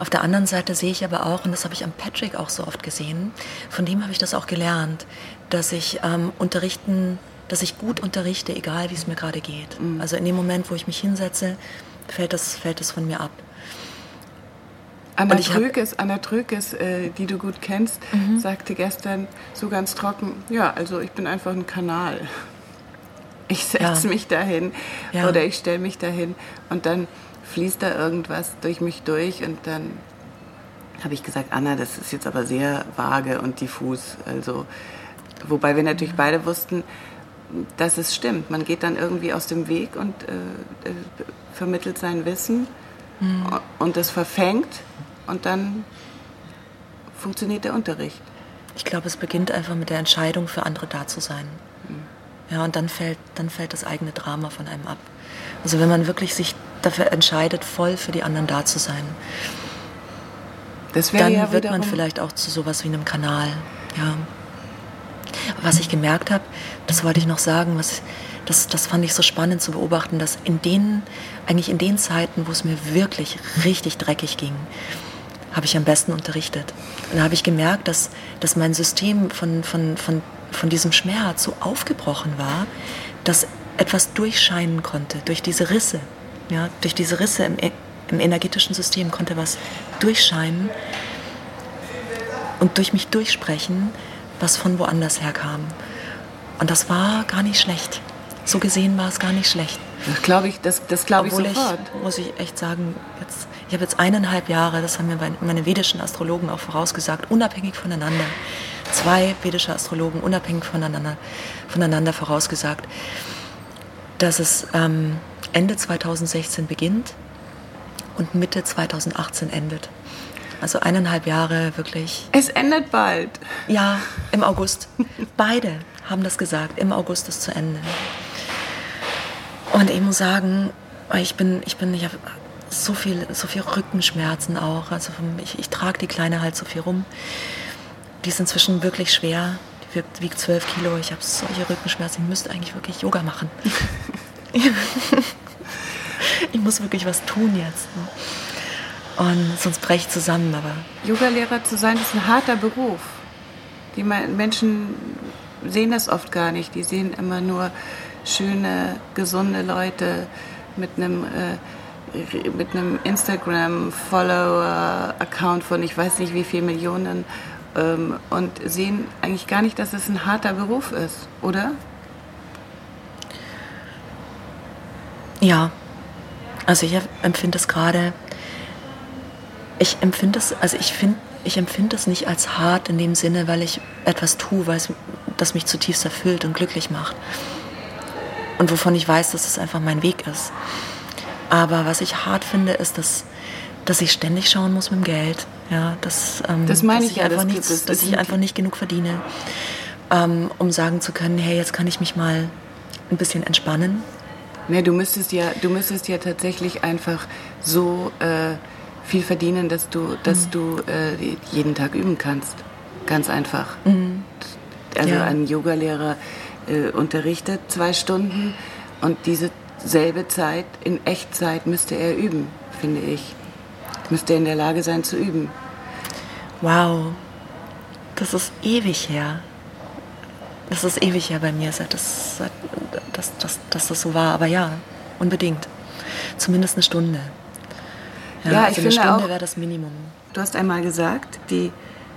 Auf 0.00 0.10
der 0.10 0.22
anderen 0.22 0.46
Seite 0.46 0.74
sehe 0.74 0.90
ich 0.90 1.04
aber 1.04 1.24
auch, 1.26 1.44
und 1.44 1.52
das 1.52 1.64
habe 1.64 1.72
ich 1.72 1.84
am 1.84 1.92
Patrick 1.92 2.34
auch 2.34 2.48
so 2.48 2.66
oft 2.66 2.82
gesehen, 2.82 3.32
von 3.70 3.84
dem 3.84 4.02
habe 4.02 4.12
ich 4.12 4.18
das 4.18 4.34
auch 4.34 4.46
gelernt, 4.46 5.06
dass 5.50 5.72
ich 5.72 6.00
ähm, 6.02 6.32
unterrichten, 6.38 7.18
dass 7.48 7.62
ich 7.62 7.78
gut 7.78 8.00
unterrichte, 8.00 8.54
egal 8.54 8.90
wie 8.90 8.94
es 8.94 9.06
mir 9.06 9.14
gerade 9.14 9.40
geht. 9.40 9.80
Mhm. 9.80 10.00
Also 10.00 10.16
in 10.16 10.24
dem 10.24 10.34
Moment, 10.34 10.70
wo 10.70 10.74
ich 10.74 10.86
mich 10.88 10.98
hinsetze, 10.98 11.56
fällt 12.08 12.32
das, 12.32 12.56
fällt 12.56 12.80
das 12.80 12.90
von 12.90 13.06
mir 13.06 13.20
ab. 13.20 13.30
Anna 15.16 15.36
Trökes, 15.36 15.96
Anna 15.98 16.18
Trökes 16.18 16.72
äh, 16.74 17.10
die 17.10 17.26
du 17.26 17.38
gut 17.38 17.60
kennst, 17.60 18.00
mhm. 18.12 18.40
sagte 18.40 18.74
gestern 18.74 19.28
so 19.52 19.68
ganz 19.68 19.94
trocken, 19.94 20.42
ja, 20.48 20.72
also 20.72 20.98
ich 20.98 21.12
bin 21.12 21.26
einfach 21.28 21.52
ein 21.52 21.66
Kanal. 21.66 22.28
Ich 23.48 23.64
setze 23.64 24.06
ja. 24.06 24.12
mich 24.12 24.26
dahin 24.26 24.72
ja. 25.12 25.28
oder 25.28 25.44
ich 25.44 25.56
stelle 25.56 25.78
mich 25.78 25.98
dahin 25.98 26.34
und 26.70 26.86
dann 26.86 27.06
fließt 27.44 27.82
da 27.82 27.94
irgendwas 27.94 28.52
durch 28.60 28.80
mich 28.80 29.02
durch 29.02 29.44
und 29.44 29.58
dann 29.64 29.98
habe 31.02 31.14
ich 31.14 31.22
gesagt, 31.22 31.52
Anna, 31.52 31.76
das 31.76 31.98
ist 31.98 32.12
jetzt 32.12 32.26
aber 32.26 32.44
sehr 32.44 32.86
vage 32.96 33.40
und 33.40 33.60
diffus. 33.60 34.16
Also, 34.24 34.64
wobei 35.46 35.76
wir 35.76 35.82
natürlich 35.82 36.14
beide 36.14 36.46
wussten, 36.46 36.82
dass 37.76 37.98
es 37.98 38.14
stimmt. 38.14 38.50
Man 38.50 38.64
geht 38.64 38.82
dann 38.82 38.96
irgendwie 38.96 39.32
aus 39.32 39.46
dem 39.46 39.68
Weg 39.68 39.96
und 39.96 40.14
äh, 40.24 40.88
äh 40.88 40.94
vermittelt 41.52 41.98
sein 41.98 42.24
Wissen 42.24 42.66
mhm. 43.20 43.46
und 43.78 43.96
es 43.96 44.10
verfängt 44.10 44.80
und 45.28 45.46
dann 45.46 45.84
funktioniert 47.16 47.64
der 47.64 47.74
Unterricht. 47.74 48.20
Ich 48.76 48.84
glaube, 48.84 49.06
es 49.06 49.16
beginnt 49.16 49.52
einfach 49.52 49.76
mit 49.76 49.88
der 49.88 49.98
Entscheidung, 49.98 50.48
für 50.48 50.66
andere 50.66 50.88
da 50.88 51.06
zu 51.06 51.20
sein. 51.20 51.46
Ja, 52.50 52.64
und 52.64 52.76
dann 52.76 52.88
fällt, 52.88 53.18
dann 53.34 53.50
fällt 53.50 53.72
das 53.72 53.84
eigene 53.84 54.12
Drama 54.12 54.50
von 54.50 54.66
einem 54.66 54.86
ab. 54.86 54.98
Also 55.62 55.80
wenn 55.80 55.88
man 55.88 56.06
wirklich 56.06 56.34
sich 56.34 56.54
dafür 56.82 57.10
entscheidet, 57.12 57.64
voll 57.64 57.96
für 57.96 58.12
die 58.12 58.22
anderen 58.22 58.46
da 58.46 58.64
zu 58.64 58.78
sein, 58.78 59.04
dann 61.12 61.32
ja 61.32 61.50
wird 61.50 61.64
man 61.64 61.82
vielleicht 61.82 62.20
auch 62.20 62.32
zu 62.32 62.50
sowas 62.50 62.84
wie 62.84 62.88
einem 62.88 63.04
Kanal. 63.04 63.48
Ja. 63.96 64.16
Was 65.62 65.80
ich 65.80 65.88
gemerkt 65.88 66.30
habe, 66.30 66.44
das 66.86 67.02
wollte 67.02 67.18
ich 67.18 67.26
noch 67.26 67.38
sagen, 67.38 67.76
was, 67.76 68.02
das, 68.46 68.68
das 68.68 68.86
fand 68.86 69.04
ich 69.04 69.14
so 69.14 69.22
spannend 69.22 69.60
zu 69.60 69.72
beobachten, 69.72 70.18
dass 70.18 70.38
in 70.44 70.60
den, 70.62 71.02
eigentlich 71.46 71.68
in 71.68 71.78
den 71.78 71.98
Zeiten, 71.98 72.46
wo 72.46 72.52
es 72.52 72.64
mir 72.64 72.76
wirklich 72.92 73.38
richtig 73.64 73.98
dreckig 73.98 74.36
ging, 74.36 74.54
habe 75.52 75.66
ich 75.66 75.76
am 75.76 75.84
besten 75.84 76.12
unterrichtet. 76.12 76.72
Und 77.10 77.18
da 77.18 77.24
habe 77.24 77.34
ich 77.34 77.42
gemerkt, 77.42 77.88
dass, 77.88 78.10
dass 78.40 78.56
mein 78.56 78.74
System 78.74 79.30
von, 79.30 79.64
von, 79.64 79.96
von, 79.96 80.22
von 80.54 80.68
diesem 80.68 80.92
Schmerz 80.92 81.42
so 81.42 81.54
aufgebrochen 81.60 82.38
war, 82.38 82.66
dass 83.24 83.46
etwas 83.76 84.12
durchscheinen 84.12 84.82
konnte, 84.82 85.18
durch 85.24 85.42
diese 85.42 85.70
Risse. 85.70 86.00
Ja, 86.50 86.68
durch 86.80 86.94
diese 86.94 87.20
Risse 87.20 87.44
im, 87.44 87.56
im 88.10 88.20
energetischen 88.20 88.74
System 88.74 89.10
konnte 89.10 89.36
was 89.36 89.58
durchscheinen 90.00 90.68
und 92.60 92.76
durch 92.78 92.92
mich 92.92 93.08
durchsprechen, 93.08 93.90
was 94.40 94.56
von 94.56 94.78
woanders 94.78 95.20
herkam. 95.20 95.60
Und 96.58 96.70
das 96.70 96.88
war 96.88 97.24
gar 97.24 97.42
nicht 97.42 97.60
schlecht. 97.60 98.00
So 98.44 98.58
gesehen 98.58 98.98
war 98.98 99.08
es 99.08 99.18
gar 99.18 99.32
nicht 99.32 99.50
schlecht. 99.50 99.78
Das 100.06 100.22
glaube 100.22 100.48
ich, 100.48 100.60
das, 100.60 100.86
das 100.86 101.06
glaube 101.06 101.28
ich 101.28 101.34
sofort. 101.34 101.78
Ich, 101.94 102.02
muss 102.02 102.18
ich 102.18 102.38
echt 102.38 102.58
sagen, 102.58 102.94
jetzt, 103.20 103.46
ich 103.68 103.74
habe 103.74 103.82
jetzt 103.82 103.98
eineinhalb 103.98 104.48
Jahre, 104.48 104.82
das 104.82 104.98
haben 104.98 105.08
mir 105.08 105.18
meine 105.40 105.64
vedischen 105.64 106.00
Astrologen 106.00 106.50
auch 106.50 106.58
vorausgesagt, 106.58 107.30
unabhängig 107.30 107.74
voneinander. 107.74 108.24
Zwei 108.92 109.34
vedische 109.42 109.74
Astrologen 109.74 110.20
unabhängig 110.20 110.64
voneinander, 110.64 111.16
voneinander 111.68 112.12
vorausgesagt, 112.12 112.86
dass 114.18 114.38
es 114.40 114.66
ähm, 114.74 115.16
Ende 115.52 115.76
2016 115.76 116.66
beginnt 116.66 117.14
und 118.18 118.34
Mitte 118.34 118.62
2018 118.62 119.50
endet. 119.50 119.88
Also 120.60 120.80
eineinhalb 120.80 121.26
Jahre 121.26 121.72
wirklich. 121.76 122.28
Es 122.32 122.48
endet 122.48 122.90
bald. 122.90 123.30
Ja, 123.68 124.00
im 124.32 124.44
August. 124.44 124.88
Beide 125.36 125.78
haben 126.08 126.22
das 126.22 126.38
gesagt, 126.38 126.78
im 126.78 126.92
August 126.92 127.28
ist 127.28 127.42
zu 127.42 127.54
Ende. 127.54 127.80
Und 129.74 129.90
ich 129.90 130.00
muss 130.00 130.18
sagen, 130.18 130.70
ich 131.14 131.34
bin, 131.34 131.60
ich 131.66 131.76
bin, 131.76 131.92
ich 131.94 132.04
habe 132.04 132.16
so 132.70 132.94
viel, 132.94 133.26
so 133.32 133.48
viel 133.48 133.62
Rückenschmerzen 133.62 134.56
auch. 134.56 134.92
Also 134.92 135.10
ich, 135.42 135.58
ich 135.58 135.68
trage 135.68 135.98
die 135.98 136.06
Kleine 136.06 136.40
halt 136.40 136.54
so 136.54 136.64
viel 136.64 136.80
rum. 136.82 137.04
Die 138.24 138.28
ist 138.28 138.38
inzwischen 138.38 138.84
wirklich 138.84 139.12
schwer. 139.12 139.58
Die 139.82 139.96
wiegt, 139.96 140.20
wiegt 140.20 140.38
12 140.38 140.74
Kilo. 140.74 140.96
Ich 140.98 141.10
habe 141.10 141.20
solche 141.22 141.68
Rückenschmerzen. 141.68 142.22
Ich 142.22 142.28
müsste 142.28 142.50
eigentlich 142.52 142.72
wirklich 142.76 143.02
Yoga 143.02 143.24
machen. 143.24 143.50
ich 146.52 146.60
muss 146.60 146.80
wirklich 146.80 147.04
was 147.04 147.24
tun 147.24 147.56
jetzt. 147.56 147.88
Und 149.16 149.58
sonst 149.58 149.80
breche 149.82 150.06
ich 150.06 150.08
zusammen. 150.08 150.54
Aber 150.54 150.70
Yogalehrer 151.04 151.64
zu 151.64 151.76
sein, 151.76 151.96
ist 151.96 152.14
ein 152.14 152.28
harter 152.28 152.54
Beruf. 152.54 153.00
Die 153.96 154.04
Menschen 154.04 154.94
sehen 155.66 155.90
das 155.90 156.08
oft 156.08 156.30
gar 156.30 156.52
nicht. 156.52 156.76
Die 156.76 156.84
sehen 156.84 157.12
immer 157.14 157.40
nur 157.40 157.72
schöne, 158.24 158.96
gesunde 159.14 159.62
Leute 159.62 160.26
mit 160.76 160.90
einem, 160.96 161.24
äh, 161.24 161.56
mit 162.56 162.72
einem 162.72 162.98
Instagram-Follower-Account 163.04 165.62
von 165.64 165.82
ich 165.82 165.96
weiß 165.96 166.18
nicht 166.18 166.34
wie 166.34 166.44
viel 166.44 166.60
Millionen 166.62 167.24
ähm, 167.76 168.18
und 168.30 168.50
sehen 168.64 169.06
eigentlich 169.20 169.46
gar 169.46 169.60
nicht, 169.62 169.78
dass 169.78 169.92
es 169.92 170.08
ein 170.08 170.26
harter 170.26 170.54
Beruf 170.54 170.90
ist, 170.92 171.28
oder? 171.42 171.72
Ja, 175.40 175.70
also 176.66 176.86
ich 176.86 176.98
empfinde 177.22 177.58
es 177.58 177.68
gerade, 177.68 178.14
ich 179.78 179.98
empfinde 180.00 180.38
es, 180.38 180.54
also 180.60 180.78
ich 180.78 180.92
finde, 180.92 181.16
ich 181.42 181.56
empfinde 181.58 181.96
es 181.96 182.06
nicht 182.06 182.28
als 182.28 182.58
hart 182.58 182.88
in 182.88 182.96
dem 182.96 183.14
Sinne, 183.14 183.46
weil 183.48 183.60
ich 183.60 183.82
etwas 184.06 184.38
tue, 184.38 184.66
weil 184.66 184.80
das 185.36 185.52
mich 185.52 185.66
zutiefst 185.66 186.06
erfüllt 186.06 186.46
und 186.46 186.54
glücklich 186.54 186.90
macht 186.90 187.14
und 188.58 188.70
wovon 188.70 188.94
ich 188.94 189.06
weiß, 189.06 189.32
dass 189.32 189.46
es 189.46 189.58
einfach 189.58 189.80
mein 189.80 190.02
Weg 190.02 190.26
ist. 190.26 190.52
Aber 191.50 191.86
was 191.86 192.00
ich 192.00 192.26
hart 192.26 192.44
finde, 192.44 192.72
ist, 192.72 192.98
dass, 192.98 193.24
dass 193.84 194.00
ich 194.00 194.12
ständig 194.12 194.50
schauen 194.50 194.72
muss 194.72 194.90
mit 194.90 195.00
dem 195.00 195.04
Geld. 195.04 195.46
Ja, 195.70 195.96
dass, 196.00 196.42
ähm, 196.48 196.66
das 196.66 196.82
meine 196.82 197.02
dass 197.02 197.10
ich, 197.10 197.16
ja, 197.16 197.24
einfach, 197.24 197.44
nichts, 197.44 197.68
das 197.68 197.84
dass 197.84 198.02
ich 198.02 198.18
einfach 198.18 198.36
nicht 198.36 198.54
genug 198.54 198.76
verdiene, 198.76 199.20
ähm, 200.10 200.50
um 200.58 200.70
sagen 200.70 201.00
zu 201.00 201.12
können, 201.12 201.38
hey, 201.38 201.56
jetzt 201.56 201.72
kann 201.72 201.86
ich 201.86 202.00
mich 202.00 202.16
mal 202.16 202.48
ein 203.10 203.16
bisschen 203.16 203.42
entspannen. 203.42 204.02
Nee, 204.68 204.82
du 204.82 204.92
müsstest 204.92 205.32
ja, 205.32 205.52
du 205.60 205.68
müsstest 205.68 206.08
ja 206.08 206.18
tatsächlich 206.18 206.84
einfach 206.84 207.26
so 207.60 208.12
äh, 208.18 208.56
viel 209.04 209.22
verdienen, 209.22 209.68
dass 209.68 209.88
du, 209.90 210.16
dass 210.22 210.46
mhm. 210.46 210.50
du 210.50 210.76
äh, 210.86 211.36
jeden 211.52 211.74
Tag 211.74 211.94
üben 211.94 212.16
kannst. 212.18 212.56
Ganz 213.06 213.28
einfach. 213.28 213.76
Mhm. 213.84 214.24
Also 214.96 215.14
ja. 215.14 215.24
ein 215.24 215.46
Yogalehrer 215.46 216.16
äh, 216.68 216.90
unterrichtet, 216.90 217.60
zwei 217.68 217.92
Stunden. 217.92 218.54
Und 219.00 219.18
diese 219.26 219.50
selbe 219.78 220.28
Zeit, 220.28 220.66
in 220.82 221.04
Echtzeit, 221.06 221.66
müsste 221.66 221.94
er 221.94 222.16
üben, 222.16 222.48
finde 222.80 223.00
ich. 223.00 223.34
Müsste 224.10 224.34
er 224.34 224.38
in 224.38 224.44
der 224.44 224.56
Lage 224.56 224.82
sein 224.82 225.04
zu 225.04 225.16
üben. 225.16 225.50
Wow, 226.60 227.12
das 228.16 228.34
ist 228.34 228.52
ewig 228.62 229.08
her. 229.08 229.40
Das 230.70 230.84
ist 230.84 231.02
ewig 231.02 231.30
her 231.30 231.40
bei 231.40 231.52
mir, 231.52 231.72
seit 231.72 231.92
das, 231.92 232.38
seit, 232.38 232.52
dass, 233.12 233.36
dass, 233.38 233.58
dass 233.70 233.88
das 233.88 234.00
so 234.00 234.14
war. 234.14 234.34
Aber 234.34 234.46
ja, 234.46 234.72
unbedingt. 235.18 235.68
Zumindest 236.38 236.76
eine 236.76 236.82
Stunde. 236.82 237.20
Ja, 238.44 238.52
ja 238.52 238.64
also 238.64 238.80
ich 238.80 238.86
eine 238.86 238.92
Stunde 238.92 239.28
wäre 239.28 239.38
das 239.38 239.56
Minimum. 239.56 239.92
Du 240.32 240.40
hast 240.40 240.56
einmal 240.56 240.82
gesagt, 240.82 241.38
die 241.50 241.70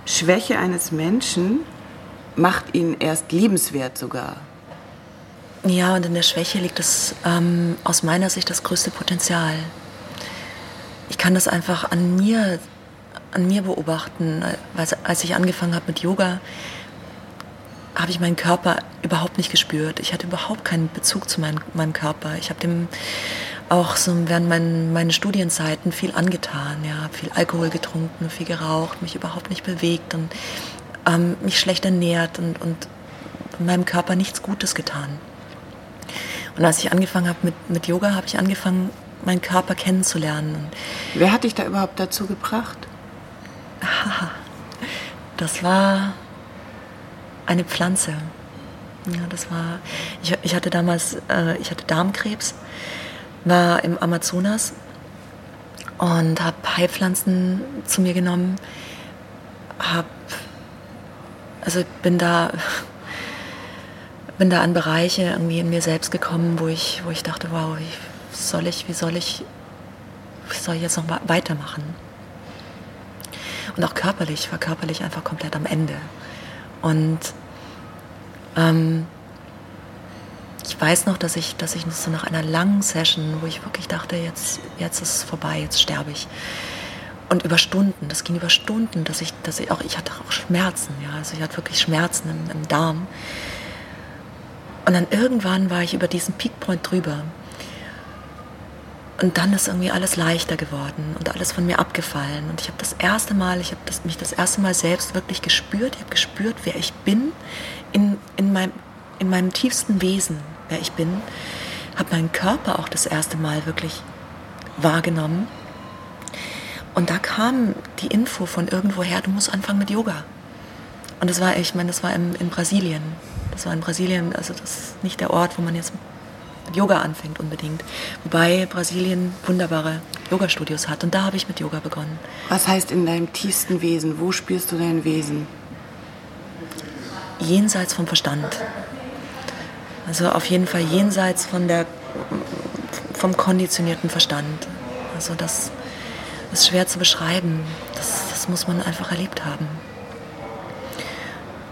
Schwäche 0.06 0.58
eines 0.58 0.90
Menschen 0.90 1.60
macht 2.38 2.74
ihn 2.74 2.96
erst 3.00 3.32
liebenswert 3.32 3.98
sogar. 3.98 4.36
Ja, 5.64 5.94
und 5.94 6.06
in 6.06 6.14
der 6.14 6.22
Schwäche 6.22 6.58
liegt 6.58 6.78
das 6.78 7.14
ähm, 7.26 7.76
aus 7.84 8.02
meiner 8.02 8.30
Sicht 8.30 8.48
das 8.48 8.62
größte 8.62 8.90
Potenzial. 8.90 9.54
Ich 11.10 11.18
kann 11.18 11.34
das 11.34 11.48
einfach 11.48 11.90
an 11.90 12.16
mir, 12.16 12.58
an 13.32 13.46
mir 13.46 13.62
beobachten. 13.62 14.44
Als 15.04 15.24
ich 15.24 15.34
angefangen 15.34 15.74
habe 15.74 15.86
mit 15.88 16.00
Yoga, 16.00 16.40
habe 17.94 18.10
ich 18.12 18.20
meinen 18.20 18.36
Körper 18.36 18.78
überhaupt 19.02 19.38
nicht 19.38 19.50
gespürt. 19.50 19.98
Ich 19.98 20.12
hatte 20.12 20.28
überhaupt 20.28 20.64
keinen 20.64 20.88
Bezug 20.92 21.28
zu 21.28 21.40
meinem, 21.40 21.58
meinem 21.74 21.92
Körper. 21.92 22.36
Ich 22.38 22.50
habe 22.50 22.60
dem 22.60 22.86
auch 23.68 23.96
so 23.96 24.14
während 24.28 24.48
meinen, 24.48 24.92
meinen 24.92 25.10
Studienzeiten 25.10 25.90
viel 25.92 26.12
angetan. 26.12 26.84
Ja, 26.84 27.10
viel 27.12 27.30
Alkohol 27.34 27.70
getrunken, 27.70 28.30
viel 28.30 28.46
geraucht, 28.46 29.02
mich 29.02 29.16
überhaupt 29.16 29.50
nicht 29.50 29.64
bewegt 29.64 30.14
und 30.14 30.30
ähm, 31.08 31.36
mich 31.40 31.58
schlecht 31.58 31.84
ernährt 31.84 32.38
und, 32.38 32.60
und 32.60 32.76
meinem 33.58 33.84
Körper 33.84 34.14
nichts 34.14 34.42
Gutes 34.42 34.74
getan. 34.74 35.18
Und 36.56 36.64
als 36.64 36.78
ich 36.78 36.92
angefangen 36.92 37.28
habe 37.28 37.38
mit, 37.42 37.70
mit 37.70 37.86
Yoga, 37.86 38.14
habe 38.14 38.26
ich 38.26 38.38
angefangen, 38.38 38.90
meinen 39.24 39.42
Körper 39.42 39.74
kennenzulernen. 39.74 40.68
Wer 41.14 41.32
hat 41.32 41.44
dich 41.44 41.54
da 41.54 41.64
überhaupt 41.64 41.98
dazu 41.98 42.26
gebracht? 42.26 42.78
Das 45.36 45.62
war 45.62 46.12
eine 47.46 47.64
Pflanze. 47.64 48.12
Ja, 49.06 49.20
das 49.28 49.50
war. 49.50 49.78
Ich, 50.22 50.36
ich 50.42 50.54
hatte 50.54 50.70
damals, 50.70 51.16
äh, 51.28 51.56
ich 51.58 51.70
hatte 51.70 51.84
Darmkrebs, 51.86 52.54
war 53.44 53.82
im 53.84 53.96
Amazonas 53.98 54.72
und 55.96 56.42
habe 56.42 56.56
Heilpflanzen 56.76 57.60
zu 57.84 58.00
mir 58.02 58.14
genommen, 58.14 58.56
habe 59.78 60.08
also 61.68 61.84
bin 62.02 62.16
da, 62.16 62.50
bin 64.38 64.48
da 64.48 64.62
an 64.62 64.72
Bereiche 64.72 65.24
irgendwie 65.24 65.58
in 65.58 65.68
mir 65.68 65.82
selbst 65.82 66.10
gekommen, 66.10 66.58
wo 66.58 66.66
ich, 66.66 67.02
wo 67.04 67.10
ich 67.10 67.22
dachte, 67.22 67.48
wow, 67.50 67.76
wie 67.78 68.34
soll 68.34 68.66
ich, 68.66 68.88
wie 68.88 68.94
soll 68.94 69.16
ich, 69.16 69.44
wie 70.48 70.56
soll 70.56 70.76
ich 70.76 70.80
jetzt 70.80 70.96
noch 70.96 71.04
weitermachen? 71.26 71.82
Und 73.76 73.84
auch 73.84 73.92
körperlich, 73.92 74.50
war 74.50 74.58
körperlich 74.58 75.02
einfach 75.04 75.22
komplett 75.24 75.54
am 75.56 75.66
Ende. 75.66 75.92
Und 76.80 77.18
ähm, 78.56 79.06
ich 80.66 80.80
weiß 80.80 81.04
noch, 81.04 81.18
dass 81.18 81.36
ich, 81.36 81.56
dass 81.56 81.74
ich 81.74 81.84
so 81.90 82.10
nach 82.10 82.24
einer 82.24 82.42
langen 82.42 82.80
Session, 82.80 83.42
wo 83.42 83.46
ich 83.46 83.62
wirklich 83.62 83.88
dachte, 83.88 84.16
jetzt, 84.16 84.60
jetzt 84.78 85.02
ist 85.02 85.16
es 85.16 85.22
vorbei, 85.22 85.60
jetzt 85.60 85.82
sterbe 85.82 86.12
ich, 86.12 86.28
und 87.28 87.44
über 87.44 87.58
Stunden, 87.58 88.08
das 88.08 88.24
ging 88.24 88.36
über 88.36 88.48
Stunden, 88.48 89.04
dass 89.04 89.20
ich, 89.20 89.34
dass 89.42 89.60
ich 89.60 89.70
auch, 89.70 89.82
ich 89.82 89.98
hatte 89.98 90.12
auch 90.12 90.32
Schmerzen, 90.32 90.94
ja, 91.02 91.16
also 91.16 91.34
ich 91.36 91.42
hatte 91.42 91.56
wirklich 91.58 91.80
Schmerzen 91.80 92.30
im, 92.30 92.50
im 92.50 92.68
Darm. 92.68 93.06
Und 94.86 94.94
dann 94.94 95.06
irgendwann 95.10 95.68
war 95.70 95.82
ich 95.82 95.92
über 95.92 96.08
diesen 96.08 96.34
Peakpoint 96.34 96.90
drüber. 96.90 97.24
Und 99.20 99.36
dann 99.36 99.52
ist 99.52 99.68
irgendwie 99.68 99.90
alles 99.90 100.16
leichter 100.16 100.56
geworden 100.56 101.16
und 101.18 101.28
alles 101.34 101.52
von 101.52 101.66
mir 101.66 101.78
abgefallen. 101.78 102.48
Und 102.48 102.60
ich 102.60 102.68
habe 102.68 102.78
das 102.78 102.94
erste 102.94 103.34
Mal, 103.34 103.60
ich 103.60 103.72
habe 103.72 103.80
mich 104.04 104.16
das 104.16 104.32
erste 104.32 104.60
Mal 104.60 104.72
selbst 104.72 105.14
wirklich 105.14 105.42
gespürt. 105.42 105.96
Ich 105.96 106.00
habe 106.00 106.10
gespürt, 106.10 106.56
wer 106.64 106.76
ich 106.76 106.92
bin, 106.92 107.32
in, 107.92 108.16
in, 108.36 108.52
meinem, 108.52 108.72
in 109.18 109.28
meinem 109.28 109.52
tiefsten 109.52 110.00
Wesen, 110.00 110.38
wer 110.68 110.80
ich 110.80 110.92
bin. 110.92 111.20
Habe 111.96 112.12
meinen 112.12 112.32
Körper 112.32 112.78
auch 112.78 112.88
das 112.88 113.04
erste 113.04 113.36
Mal 113.36 113.66
wirklich 113.66 114.00
wahrgenommen 114.78 115.48
und 116.98 117.10
da 117.10 117.18
kam 117.18 117.76
die 118.00 118.08
Info 118.08 118.44
von 118.44 118.66
irgendwoher, 118.66 119.20
du 119.20 119.30
musst 119.30 119.54
anfangen 119.54 119.78
mit 119.78 119.88
Yoga. 119.88 120.24
Und 121.20 121.30
das 121.30 121.40
war, 121.40 121.56
ich 121.56 121.76
meine, 121.76 121.86
das 121.86 122.02
war 122.02 122.12
in, 122.12 122.34
in 122.34 122.48
Brasilien. 122.48 123.00
Das 123.52 123.66
war 123.66 123.72
in 123.72 123.78
Brasilien, 123.78 124.34
also 124.34 124.52
das 124.52 124.78
ist 124.78 125.04
nicht 125.04 125.20
der 125.20 125.30
Ort, 125.30 125.58
wo 125.58 125.62
man 125.62 125.76
jetzt 125.76 125.92
mit 126.66 126.74
Yoga 126.74 126.98
anfängt 127.00 127.38
unbedingt. 127.38 127.84
Wobei 128.24 128.66
Brasilien 128.66 129.32
wunderbare 129.46 130.00
Yoga-Studios 130.32 130.88
hat 130.88 131.04
und 131.04 131.14
da 131.14 131.22
habe 131.22 131.36
ich 131.36 131.46
mit 131.46 131.60
Yoga 131.60 131.78
begonnen. 131.78 132.18
Was 132.48 132.66
heißt 132.66 132.90
in 132.90 133.06
deinem 133.06 133.32
tiefsten 133.32 133.80
Wesen? 133.80 134.18
Wo 134.18 134.32
spürst 134.32 134.72
du 134.72 134.76
dein 134.76 135.04
Wesen? 135.04 135.46
Jenseits 137.38 137.94
vom 137.94 138.08
Verstand. 138.08 138.58
Also 140.08 140.30
auf 140.30 140.46
jeden 140.46 140.66
Fall 140.66 140.80
jenseits 140.80 141.46
von 141.46 141.68
der, 141.68 141.86
vom 143.14 143.36
konditionierten 143.36 144.10
Verstand. 144.10 144.66
Also 145.14 145.34
das 145.36 145.70
ist 146.52 146.68
schwer 146.68 146.86
zu 146.86 146.98
beschreiben. 146.98 147.60
Das, 147.94 148.28
das 148.30 148.48
muss 148.48 148.66
man 148.68 148.82
einfach 148.82 149.10
erlebt 149.10 149.44
haben. 149.44 149.66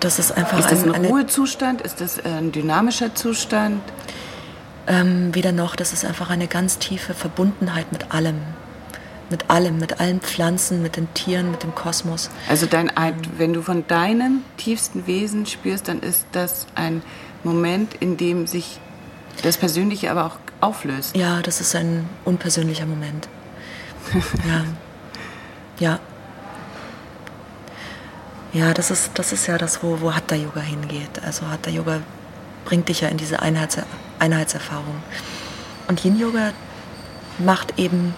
Das 0.01 0.19
ist 0.19 0.33
einfach 0.33 0.59
ist 0.59 0.71
das 0.71 0.85
ein, 0.85 0.95
ein 0.95 1.05
Ruhezustand? 1.07 1.81
Ist 1.81 2.01
das 2.01 2.25
ein 2.25 2.53
dynamischer 2.53 3.15
Zustand? 3.15 3.83
Ähm, 4.87 5.35
weder 5.35 5.53
noch, 5.53 5.75
das 5.75 5.93
ist 5.93 6.05
einfach 6.05 6.31
eine 6.31 6.47
ganz 6.47 6.79
tiefe 6.79 7.15
Verbundenheit 7.15 7.91
mit 7.93 8.13
allem. 8.13 8.39
Mit 9.31 9.51
allem, 9.51 9.79
mit 9.79 9.99
allen 9.99 10.21
Pflanzen, 10.21 10.83
mit 10.83 10.97
den 10.97 11.13
Tieren, 11.15 11.51
mit 11.51 11.65
dem 11.65 11.75
Kosmos. 11.75 12.31
Also 12.49 12.67
dein, 12.67 12.93
wenn 13.37 13.53
du 13.53 13.63
von 13.63 13.85
deinem 13.89 14.45
tiefsten 14.57 15.09
Wesen 15.09 15.47
spürst, 15.47 15.89
dann 15.89 15.99
ist 16.01 16.27
das 16.31 16.67
ein 16.77 17.03
Moment, 17.43 17.95
in 17.95 18.17
dem 18.17 18.47
sich 18.47 18.79
das 19.43 19.57
Persönliche 19.57 20.13
aber 20.13 20.27
auch 20.27 20.39
auflöst. 20.61 21.17
Ja, 21.17 21.43
das 21.43 21.61
ist 21.61 21.75
ein 21.75 22.09
unpersönlicher 22.25 22.87
Moment. 22.87 23.29
Ja. 24.49 24.65
Ja. 25.79 26.01
Ja, 28.53 28.73
das 28.73 28.91
ist, 28.91 29.11
das 29.15 29.33
ist 29.33 29.47
ja 29.47 29.59
das, 29.59 29.83
wo, 29.83 30.01
wo 30.01 30.15
Hatha 30.15 30.35
Yoga 30.35 30.61
hingeht. 30.61 31.23
Also 31.25 31.47
Hatha 31.49 31.71
Yoga 31.71 32.01
bringt 32.65 32.89
dich 32.89 33.03
ja 33.03 33.09
in 33.09 33.19
diese 33.19 33.41
Einheits 33.41 33.79
Einheitserfahrung. 34.19 35.03
Und 35.89 36.05
Yin 36.05 36.19
Yoga 36.19 36.53
macht 37.39 37.79
eben 37.79 38.15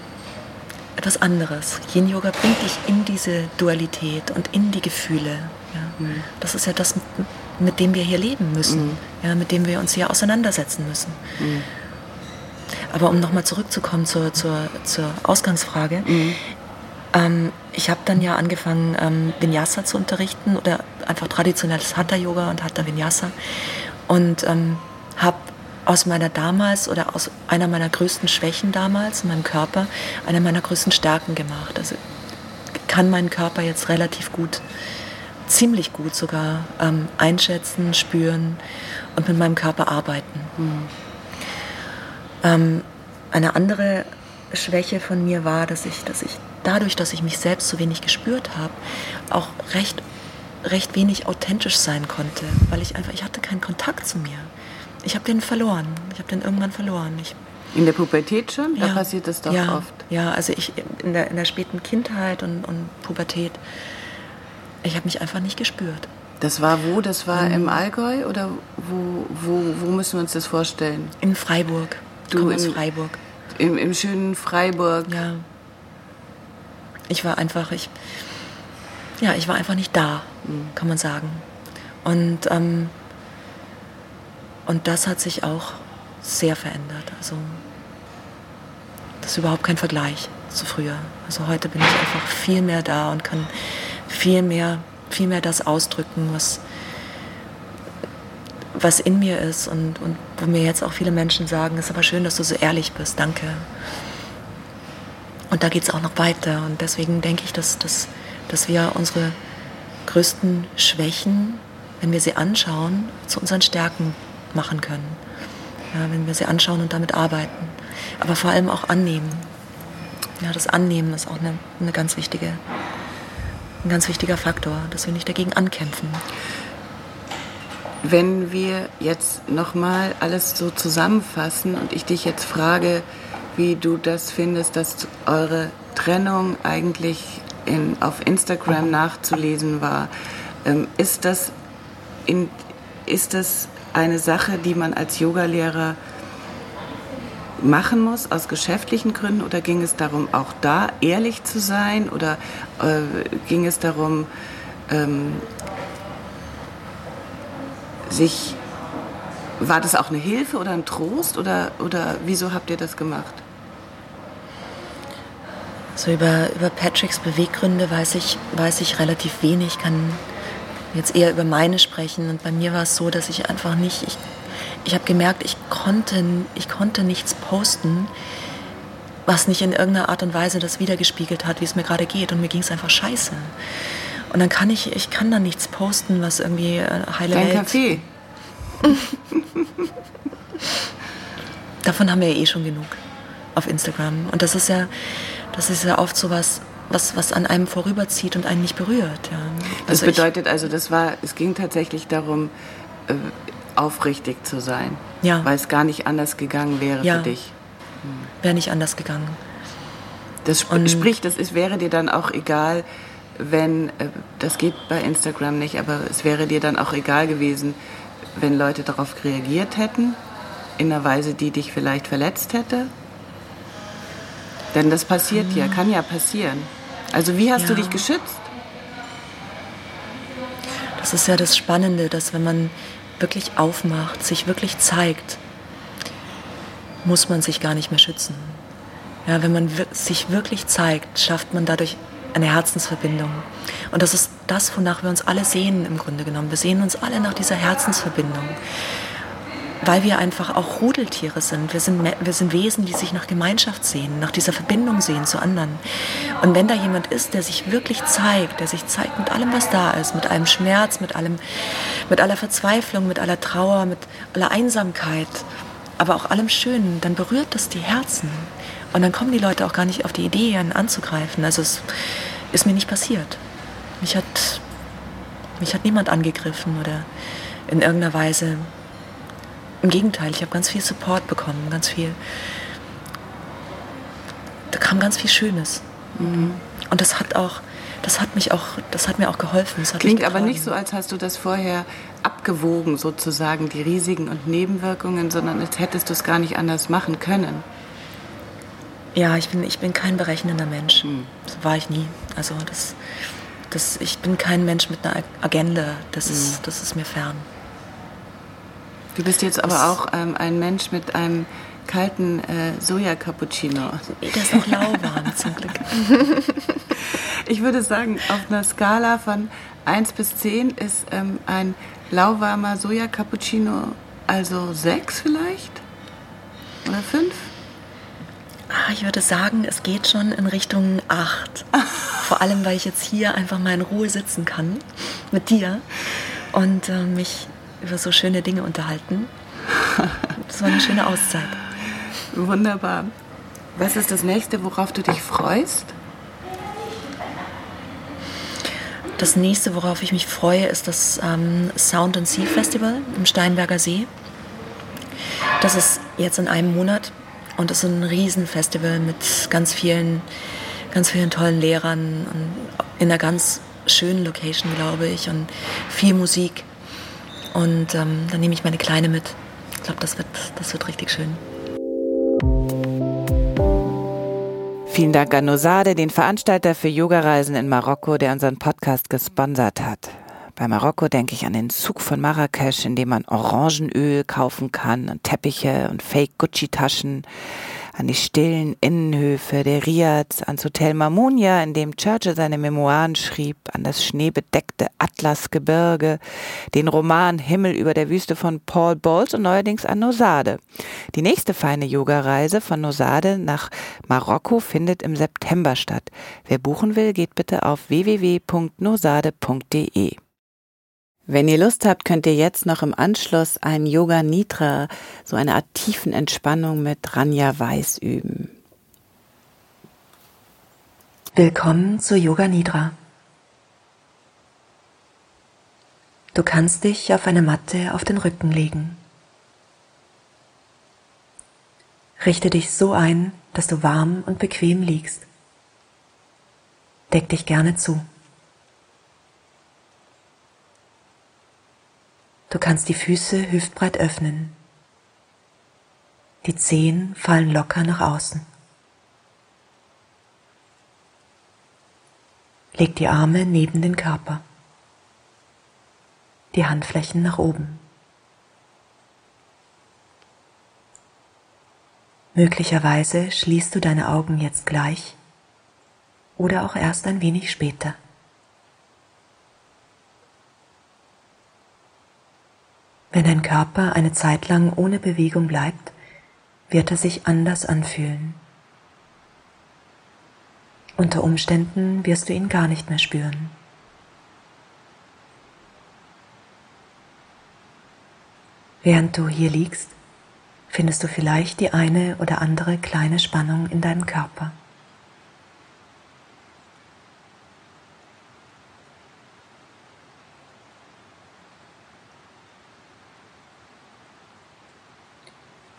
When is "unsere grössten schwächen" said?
108.94-111.54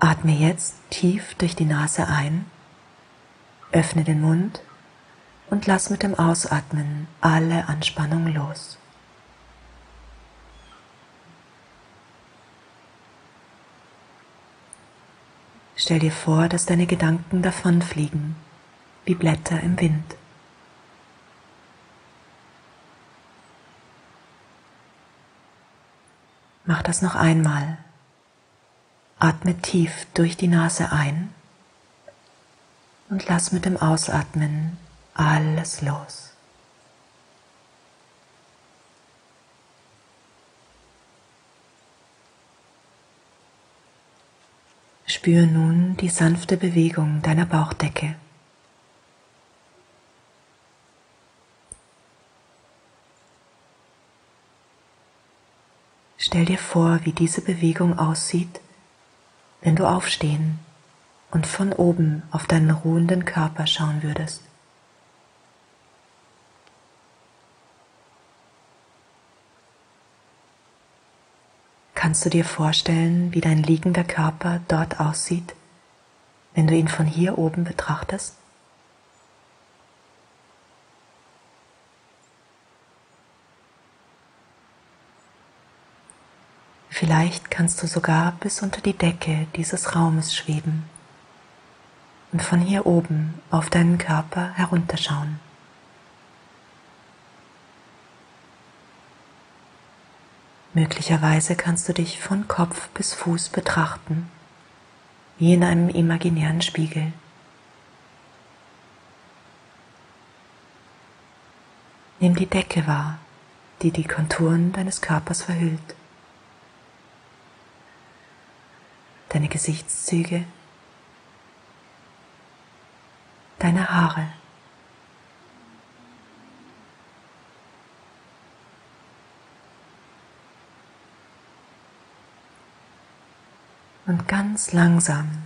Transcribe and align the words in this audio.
Atme 0.10 0.32
jetzt 0.32 0.74
tief 0.90 1.36
durch 1.36 1.56
die 1.56 1.66
Nase 1.66 2.08
ein, 2.08 2.48
öffne 3.72 4.04
den 4.04 4.22
Mund 4.22 4.60
und 5.52 5.68
lass 5.68 5.92
mit 5.92 6.02
dem 6.02 6.16
Ausatmen 6.18 7.08
alle 7.22 7.68
Anspannung 7.68 8.26
los. 8.34 8.80
Stell 15.76 16.00
dir 16.00 16.12
vor, 16.12 16.50
dass 16.50 16.66
deine 16.66 16.88
Gedanken 16.88 17.44
davonfliegen, 17.44 18.36
wie 19.06 19.14
Blätter 19.14 19.62
im 19.62 19.80
Wind. 19.80 20.16
Mach 26.66 26.82
das 26.82 27.04
noch 27.04 27.14
einmal 27.14 27.78
Atme 29.20 29.58
tief 29.62 30.08
durch 30.14 30.38
die 30.38 30.48
Nase 30.48 30.94
ein 30.94 31.34
und 33.10 33.28
lass 33.28 33.52
mit 33.52 33.66
dem 33.66 33.76
Ausatmen 33.76 34.78
alles 35.14 35.82
los. 35.82 36.32
Spür 45.06 45.48
nun 45.48 45.98
die 45.98 46.08
sanfte 46.08 46.56
Bewegung 46.56 47.22
deiner 47.22 47.46
Bauchdecke. 47.46 48.16
Stell 56.18 56.46
dir 56.46 56.58
vor, 56.58 57.00
wie 57.04 57.12
diese 57.12 57.42
Bewegung 57.42 57.98
aussieht, 58.00 58.62
wenn 59.62 59.76
du 59.76 59.86
aufstehen 59.86 60.60
und 61.32 61.46
von 61.46 61.74
oben 61.74 62.24
auf 62.32 62.48
deinen 62.48 62.72
ruhenden 62.72 63.26
Körper 63.26 63.68
schauen 63.68 64.02
würdest. 64.04 64.42
Kannst 71.94 72.26
du 72.26 72.30
dir 72.30 72.46
vorstellen, 72.46 73.34
wie 73.34 73.42
dein 73.42 73.62
liegender 73.62 74.06
Körper 74.06 74.62
dort 74.68 75.00
aussieht, 75.00 75.54
wenn 76.56 76.66
du 76.66 76.74
ihn 76.74 76.88
von 76.88 77.06
hier 77.06 77.38
oben 77.38 77.66
betrachtest? 77.66 78.39
Vielleicht 87.10 87.50
kannst 87.50 87.82
du 87.82 87.88
sogar 87.88 88.34
bis 88.34 88.62
unter 88.62 88.82
die 88.82 88.94
Decke 88.94 89.48
dieses 89.56 89.96
Raumes 89.96 90.36
schweben 90.36 90.84
und 92.32 92.44
von 92.44 92.60
hier 92.60 92.86
oben 92.86 93.34
auf 93.50 93.72
deinen 93.72 93.98
Körper 93.98 94.52
herunterschauen. 94.54 95.40
Möglicherweise 100.76 101.56
kannst 101.56 101.90
du 101.90 101.94
dich 101.94 102.20
von 102.20 102.48
Kopf 102.48 102.90
bis 102.90 103.16
Fuß 103.16 103.50
betrachten, 103.50 104.30
wie 105.40 105.56
in 105.56 105.64
einem 105.64 105.90
imaginären 105.90 106.62
Spiegel. 106.62 107.12
Nimm 112.20 112.36
die 112.36 112.46
Decke 112.46 112.86
wahr, 112.86 113.18
die 113.82 113.90
die 113.90 114.06
Konturen 114.06 114.74
deines 114.74 115.02
Körpers 115.02 115.42
verhüllt. 115.42 115.96
Deine 119.30 119.48
Gesichtszüge, 119.48 120.46
deine 123.60 123.90
Haare. 123.90 124.28
Und 134.06 134.28
ganz 134.28 134.74
langsam 134.74 135.44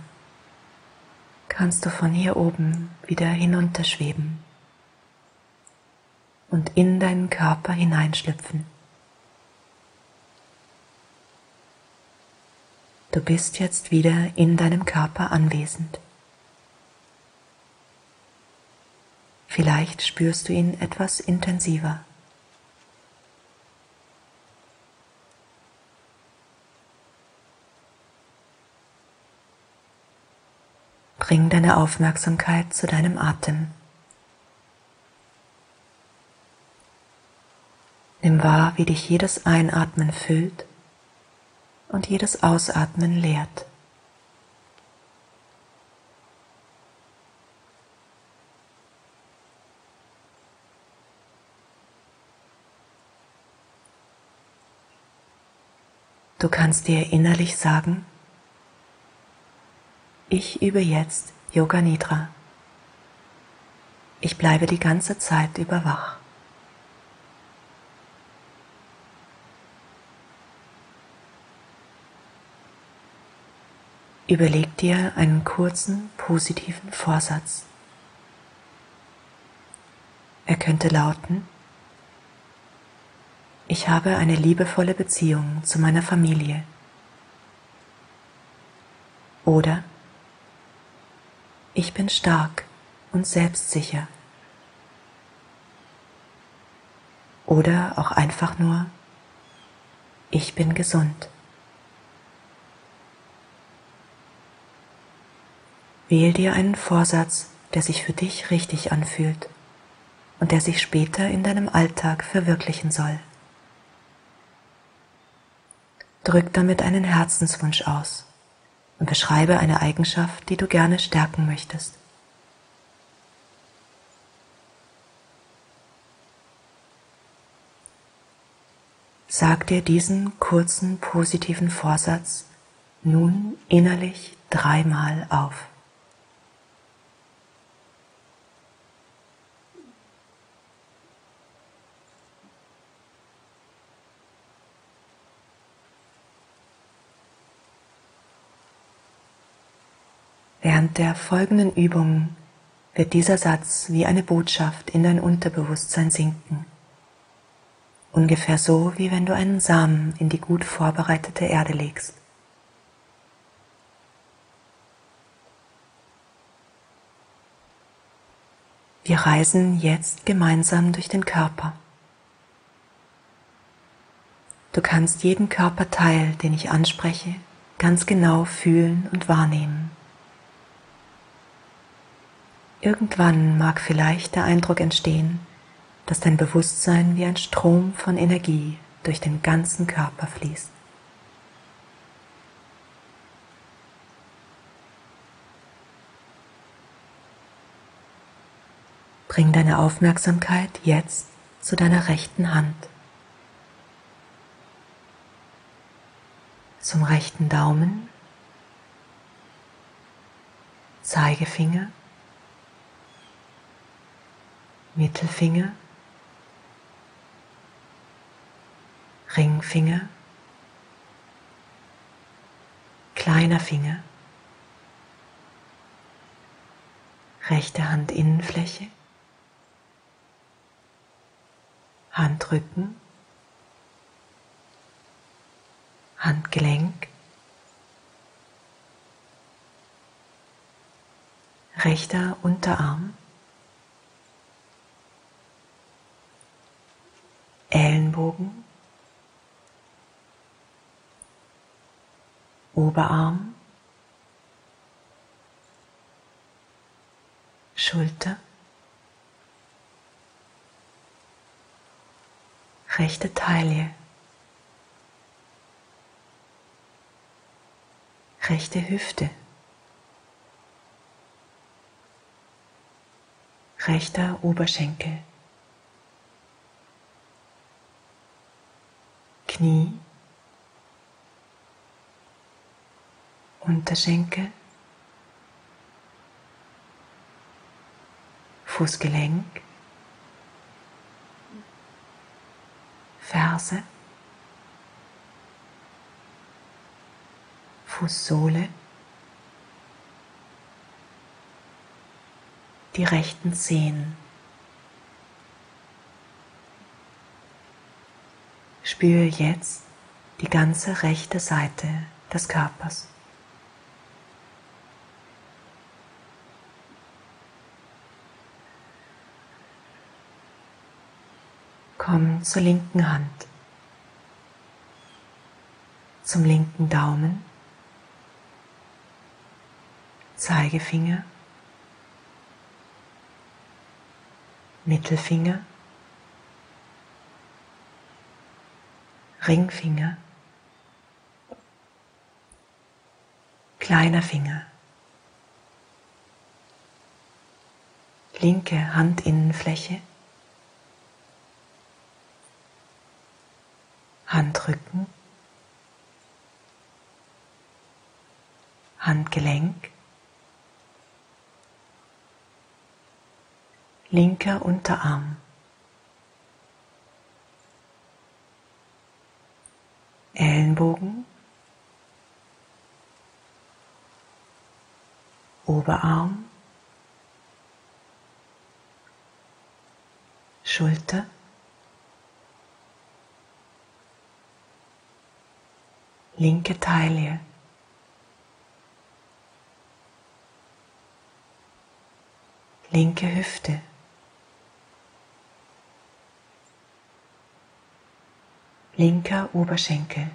kannst 1.48 1.84
du 1.84 1.90
von 1.90 2.12
hier 2.12 2.36
oben 2.36 2.90
wieder 3.06 3.26
hinunterschweben 3.26 4.42
und 6.48 6.70
in 6.74 6.98
deinen 6.98 7.28
Körper 7.28 7.74
hineinschlüpfen. 7.74 8.73
Du 13.14 13.20
bist 13.20 13.60
jetzt 13.60 13.92
wieder 13.92 14.32
in 14.34 14.56
deinem 14.56 14.84
Körper 14.84 15.30
anwesend. 15.30 16.00
Vielleicht 19.46 20.02
spürst 20.02 20.48
du 20.48 20.52
ihn 20.52 20.80
etwas 20.80 21.20
intensiver. 21.20 22.00
Bring 31.20 31.50
deine 31.50 31.76
Aufmerksamkeit 31.76 32.74
zu 32.74 32.88
deinem 32.88 33.16
Atem. 33.16 33.68
Nimm 38.22 38.42
wahr, 38.42 38.72
wie 38.74 38.84
dich 38.84 39.08
jedes 39.08 39.46
Einatmen 39.46 40.10
füllt 40.12 40.66
und 41.88 42.08
jedes 42.08 42.42
Ausatmen 42.42 43.16
leert. 43.20 43.66
Du 56.44 56.50
kannst 56.50 56.88
dir 56.88 57.10
innerlich 57.10 57.56
sagen, 57.56 58.04
ich 60.28 60.60
übe 60.60 60.80
jetzt 60.80 61.32
Yoga 61.52 61.80
Nidra. 61.80 62.28
Ich 64.20 64.36
bleibe 64.36 64.66
die 64.66 64.78
ganze 64.78 65.18
Zeit 65.18 65.56
über 65.56 65.86
wach. 65.86 66.16
Überleg 74.26 74.74
dir 74.78 75.12
einen 75.16 75.44
kurzen 75.44 76.10
positiven 76.16 76.90
Vorsatz. 76.92 77.64
Er 80.46 80.56
könnte 80.56 80.88
lauten, 80.88 81.46
ich 83.66 83.88
habe 83.88 84.16
eine 84.16 84.34
liebevolle 84.34 84.94
Beziehung 84.94 85.62
zu 85.64 85.78
meiner 85.78 86.02
Familie. 86.02 86.64
Oder 89.44 89.84
ich 91.74 91.92
bin 91.92 92.08
stark 92.08 92.64
und 93.12 93.26
selbstsicher. 93.26 94.08
Oder 97.46 97.94
auch 97.96 98.10
einfach 98.10 98.58
nur, 98.58 98.86
ich 100.30 100.54
bin 100.54 100.74
gesund. 100.74 101.28
Wähl 106.08 106.32
dir 106.32 106.52
einen 106.52 106.74
Vorsatz, 106.74 107.48
der 107.72 107.82
sich 107.82 108.04
für 108.04 108.12
dich 108.12 108.50
richtig 108.50 108.92
anfühlt 108.92 109.48
und 110.38 110.52
der 110.52 110.60
sich 110.60 110.80
später 110.80 111.26
in 111.26 111.42
deinem 111.42 111.68
Alltag 111.68 112.24
verwirklichen 112.24 112.90
soll. 112.90 113.18
Drück 116.24 116.52
damit 116.52 116.82
einen 116.82 117.04
Herzenswunsch 117.04 117.82
aus 117.82 118.26
und 118.98 119.08
beschreibe 119.08 119.58
eine 119.58 119.80
Eigenschaft, 119.80 120.48
die 120.48 120.56
du 120.56 120.66
gerne 120.66 120.98
stärken 120.98 121.46
möchtest. 121.46 121.94
Sag 129.28 129.66
dir 129.66 129.82
diesen 129.82 130.38
kurzen 130.38 130.98
positiven 130.98 131.68
Vorsatz 131.68 132.44
nun 133.02 133.58
innerlich 133.68 134.36
dreimal 134.48 135.26
auf. 135.28 135.66
Während 150.64 150.96
der 150.96 151.14
folgenden 151.14 151.74
Übungen 151.74 152.34
wird 152.94 153.12
dieser 153.12 153.36
Satz 153.36 153.90
wie 153.90 154.06
eine 154.06 154.22
Botschaft 154.22 154.88
in 154.88 155.02
dein 155.02 155.20
Unterbewusstsein 155.20 156.10
sinken. 156.10 156.64
Ungefähr 158.12 158.56
so, 158.56 158.94
wie 158.96 159.10
wenn 159.10 159.26
du 159.26 159.34
einen 159.34 159.60
Samen 159.60 160.14
in 160.18 160.30
die 160.30 160.40
gut 160.40 160.64
vorbereitete 160.64 161.44
Erde 161.44 161.74
legst. 161.74 162.14
Wir 169.04 169.18
reisen 169.18 169.78
jetzt 169.80 170.24
gemeinsam 170.24 170.92
durch 170.92 171.10
den 171.10 171.26
Körper. 171.26 171.74
Du 174.72 174.80
kannst 174.80 175.24
jeden 175.24 175.50
Körperteil, 175.50 176.36
den 176.42 176.54
ich 176.54 176.70
anspreche, 176.70 177.34
ganz 177.76 178.06
genau 178.06 178.46
fühlen 178.46 179.10
und 179.12 179.28
wahrnehmen. 179.28 179.90
Irgendwann 182.84 183.56
mag 183.56 183.80
vielleicht 183.80 184.34
der 184.34 184.44
Eindruck 184.44 184.78
entstehen, 184.78 185.40
dass 186.04 186.20
dein 186.20 186.36
Bewusstsein 186.36 187.16
wie 187.16 187.24
ein 187.24 187.38
Strom 187.38 187.94
von 187.94 188.18
Energie 188.18 188.76
durch 189.04 189.20
den 189.20 189.40
ganzen 189.40 189.86
Körper 189.86 190.26
fließt. 190.26 190.68
Bring 199.28 199.52
deine 199.52 199.78
Aufmerksamkeit 199.78 200.68
jetzt 200.84 201.28
zu 201.62 201.76
deiner 201.76 202.08
rechten 202.08 202.54
Hand, 202.54 202.76
zum 206.80 207.02
rechten 207.02 207.48
Daumen, 207.48 208.10
Zeigefinger, 211.02 211.88
Mittelfinger, 214.94 215.72
Ringfinger, 219.36 220.08
kleiner 223.16 223.58
Finger, 223.58 224.02
rechte 227.48 227.90
Handinnenfläche, 227.90 228.86
Handrücken, 232.12 232.94
Handgelenk, 236.18 237.08
rechter 241.78 242.36
Unterarm, 242.42 243.14
Ellenbogen, 247.74 248.64
Oberarm, 252.72 253.52
Schulter, 257.74 258.36
rechte 262.96 263.34
Taille, 263.34 263.90
rechte 268.48 268.88
Hüfte, 268.88 269.30
rechter 273.88 274.38
Oberschenkel, 274.42 275.18
Knie, 279.54 279.92
Unterschenkel, 283.60 284.50
Fußgelenk, 288.66 289.44
Ferse, 293.20 293.84
Fußsohle, 297.86 298.68
die 302.96 303.04
rechten 303.04 303.54
Zehen. 303.54 304.23
Spüre 308.94 309.24
jetzt 309.24 309.82
die 310.40 310.48
ganze 310.48 311.02
rechte 311.02 311.40
Seite 311.40 311.88
des 312.32 312.46
Körpers. 312.46 313.08
Komm 321.98 322.44
zur 322.44 322.62
linken 322.62 323.10
Hand, 323.10 323.48
zum 326.22 326.44
linken 326.44 326.88
Daumen, 326.88 327.44
Zeigefinger, 330.36 331.24
Mittelfinger, 334.84 335.64
Ringfinger, 339.46 340.16
kleiner 343.78 344.22
Finger, 344.22 344.62
linke 348.38 348.94
Handinnenfläche, 348.94 350.00
Handrücken, 354.26 355.06
Handgelenk, 358.98 359.90
linker 364.10 364.64
Unterarm, 364.64 365.36
Ellenbogen, 370.34 371.24
Oberarm, 375.66 376.44
Schulter, 380.64 381.26
linke 386.36 386.78
Taille. 386.78 387.40
Linke 392.90 393.26
Hüfte. 393.34 393.80
Linker 398.96 399.48
Oberschenkel. 399.52 400.30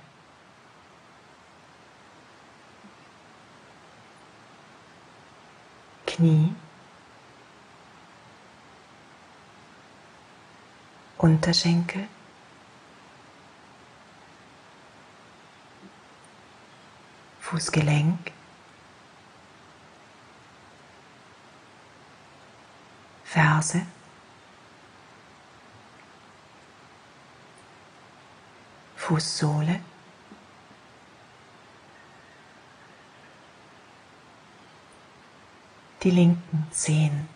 Knie. 6.05 6.53
Unterschenkel. 11.17 12.07
Fußgelenk, 17.49 18.31
Ferse, 23.23 23.87
Fußsohle, 29.09 29.79
die 36.03 36.11
linken 36.11 36.67
Zehen. 36.69 37.27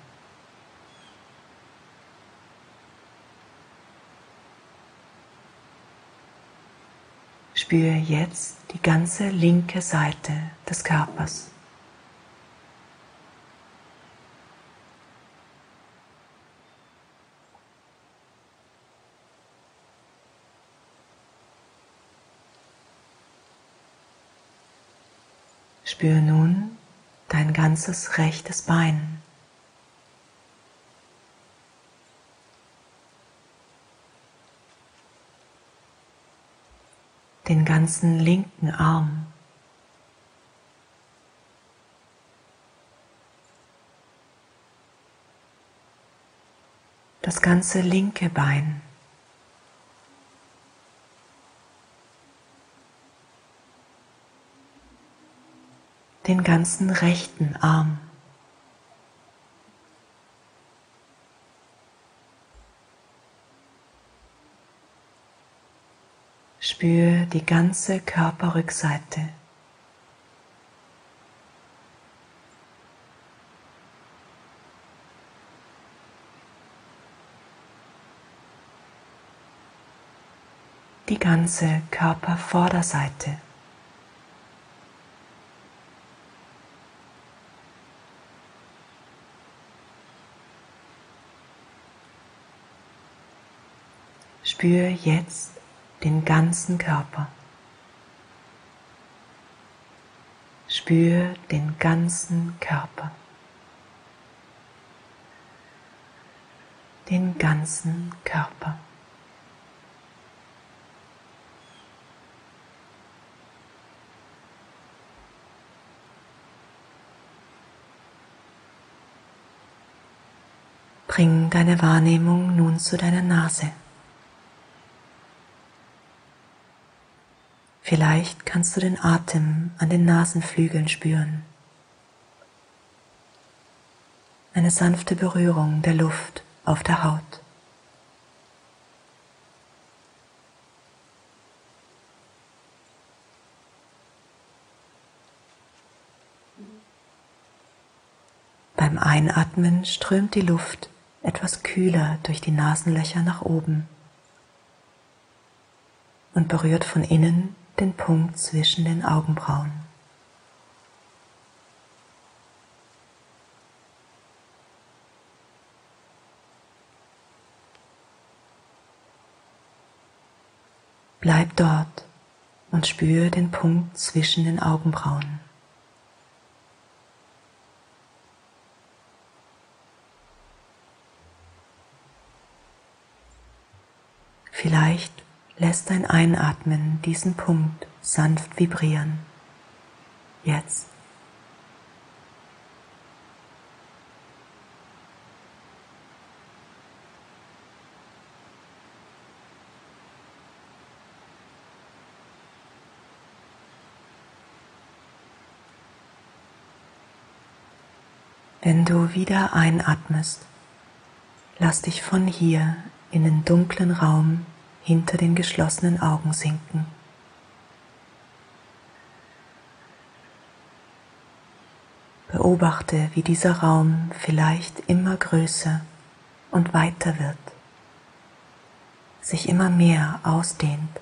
Spüre 7.55 7.95
jetzt 7.95 8.57
die 8.71 8.79
ganze 8.79 9.29
linke 9.29 9.81
Seite 9.81 10.31
des 10.69 10.83
Körpers. 10.83 11.52
Spüre 26.03 26.21
nun 26.21 26.77
dein 27.29 27.53
ganzes 27.53 28.17
rechtes 28.17 28.63
Bein. 28.63 29.21
den 37.47 37.63
ganzen 37.63 38.19
linken 38.19 38.69
Arm. 38.69 39.27
Das 47.21 47.41
ganze 47.41 47.79
linke 47.79 48.29
Bein. 48.29 48.81
den 56.27 56.43
ganzen 56.43 56.89
rechten 56.89 57.55
Arm. 57.57 57.99
Spür 66.59 67.25
die 67.25 67.45
ganze 67.45 67.99
Körperrückseite. 67.99 69.29
Die 81.09 81.19
ganze 81.19 81.81
Körpervorderseite. 81.91 83.42
Spür 94.63 94.87
jetzt 94.87 95.51
den 96.05 96.23
ganzen 96.23 96.77
Körper. 96.77 97.27
Spür 100.69 101.33
den 101.51 101.75
ganzen 101.79 102.55
Körper. 102.61 103.11
Den 107.09 107.37
ganzen 107.37 108.15
Körper. 108.23 108.79
Bring 121.07 121.49
deine 121.49 121.81
Wahrnehmung 121.81 122.55
nun 122.55 122.79
zu 122.79 122.95
deiner 122.95 123.21
Nase. 123.21 123.73
Vielleicht 127.93 128.47
kannst 128.47 128.75
du 128.75 128.79
den 128.79 128.99
Atem 128.99 129.69
an 129.77 129.87
den 129.87 130.03
Nasenflügeln 130.03 130.87
spüren. 130.87 131.43
Eine 134.55 134.71
sanfte 134.71 135.15
Berührung 135.15 135.83
der 135.83 135.93
Luft 135.93 136.41
auf 136.65 136.81
der 136.81 137.03
Haut. 137.03 137.21
Beim 148.75 148.97
Einatmen 148.97 149.85
strömt 149.85 150.33
die 150.33 150.41
Luft 150.41 150.89
etwas 151.21 151.61
kühler 151.61 152.17
durch 152.23 152.41
die 152.41 152.49
Nasenlöcher 152.49 153.21
nach 153.21 153.43
oben 153.43 153.87
und 156.33 156.47
berührt 156.47 156.85
von 156.85 157.03
innen 157.03 157.55
den 157.83 157.93
Punkt 157.93 158.39
zwischen 158.39 158.85
den 158.85 159.03
Augenbrauen. 159.03 159.71
Bleib 171.19 171.53
dort 171.57 172.05
und 172.71 172.87
spüre 172.87 173.29
den 173.29 173.51
Punkt 173.51 173.97
zwischen 173.97 174.45
den 174.45 174.61
Augenbrauen. 174.61 175.41
Vielleicht 184.51 185.22
lässt 185.63 185.89
dein 185.89 186.05
Einatmen 186.05 186.99
diesen 187.05 187.35
Punkt 187.35 187.87
sanft 188.01 188.59
vibrieren. 188.59 189.19
Jetzt. 190.43 190.87
Wenn 208.61 208.83
du 208.83 209.13
wieder 209.13 209.53
einatmest, 209.53 210.41
lass 211.57 211.81
dich 211.81 212.03
von 212.03 212.27
hier 212.27 212.75
in 213.11 213.23
den 213.23 213.45
dunklen 213.45 213.91
Raum 213.91 214.45
hinter 214.83 215.17
den 215.17 215.35
geschlossenen 215.35 216.01
Augen 216.01 216.33
sinken. 216.33 216.85
Beobachte, 222.31 223.09
wie 223.13 223.21
dieser 223.21 223.59
Raum 223.59 224.11
vielleicht 224.19 224.81
immer 224.87 225.15
größer 225.15 225.81
und 226.51 226.73
weiter 226.73 227.19
wird, 227.19 227.37
sich 229.21 229.47
immer 229.47 229.69
mehr 229.69 230.19
ausdehnt. 230.23 230.99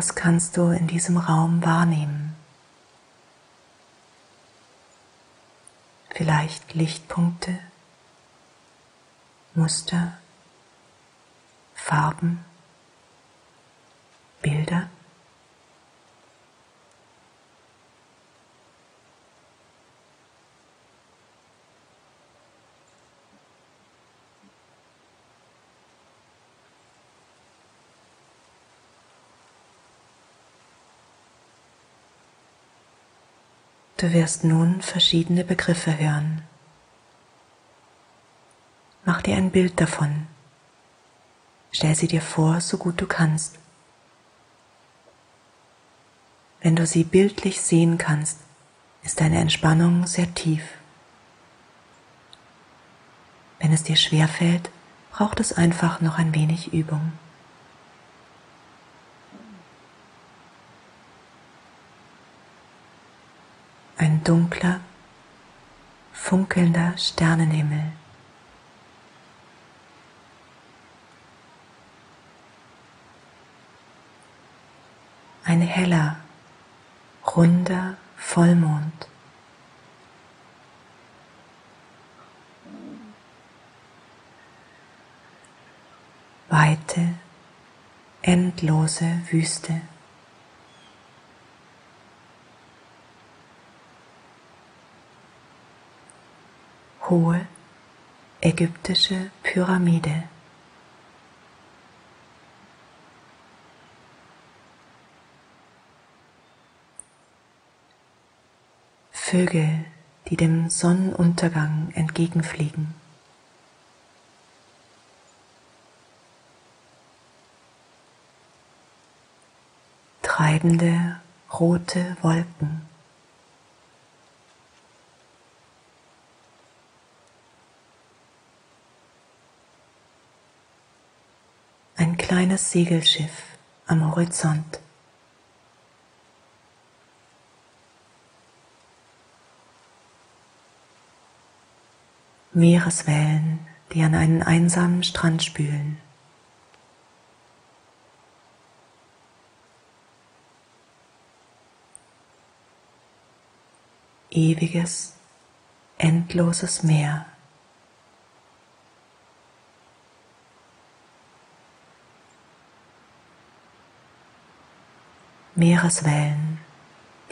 Was 0.00 0.14
kannst 0.14 0.56
du 0.56 0.70
in 0.70 0.86
diesem 0.86 1.18
Raum 1.18 1.62
wahrnehmen? 1.62 2.34
Vielleicht 6.08 6.72
Lichtpunkte, 6.72 7.58
Muster, 9.54 10.16
Farben, 11.74 12.42
Bilder? 14.40 14.88
Du 34.00 34.14
wirst 34.14 34.44
nun 34.44 34.80
verschiedene 34.80 35.44
Begriffe 35.44 35.98
hören. 35.98 36.40
Mach 39.04 39.20
dir 39.20 39.36
ein 39.36 39.50
Bild 39.50 39.78
davon. 39.78 40.26
Stell 41.70 41.94
sie 41.94 42.06
dir 42.06 42.22
vor, 42.22 42.62
so 42.62 42.78
gut 42.78 42.98
du 42.98 43.06
kannst. 43.06 43.58
Wenn 46.62 46.76
du 46.76 46.86
sie 46.86 47.04
bildlich 47.04 47.60
sehen 47.60 47.98
kannst, 47.98 48.38
ist 49.02 49.20
deine 49.20 49.38
Entspannung 49.38 50.06
sehr 50.06 50.34
tief. 50.34 50.62
Wenn 53.58 53.74
es 53.74 53.82
dir 53.82 53.96
schwer 53.96 54.28
fällt, 54.28 54.70
braucht 55.12 55.40
es 55.40 55.52
einfach 55.52 56.00
noch 56.00 56.16
ein 56.16 56.34
wenig 56.34 56.72
Übung. 56.72 57.12
Ein 64.00 64.24
dunkler, 64.24 64.80
funkelnder 66.14 66.96
Sternenhimmel. 66.96 67.92
Ein 75.44 75.60
heller, 75.60 76.16
runder 77.36 77.98
Vollmond. 78.16 79.06
Weite, 86.48 87.16
endlose 88.22 89.20
Wüste. 89.30 89.82
Hohe 97.10 97.46
ägyptische 98.40 99.30
Pyramide. 99.42 100.28
Vögel, 109.12 109.84
die 110.28 110.36
dem 110.36 110.70
Sonnenuntergang 110.70 111.92
entgegenfliegen. 111.94 112.94
Treibende 120.22 121.20
rote 121.52 122.16
Wolken. 122.22 122.88
Ein 131.96 132.16
kleines 132.30 132.70
Segelschiff 132.70 133.42
am 133.88 134.08
Horizont. 134.08 134.78
Meereswellen, 142.52 143.66
die 143.92 144.04
an 144.04 144.14
einen 144.14 144.44
einsamen 144.44 145.02
Strand 145.02 145.42
spülen. 145.42 145.98
Ewiges, 154.30 155.14
endloses 155.98 156.84
Meer. 156.84 157.26
Meereswellen, 165.60 166.58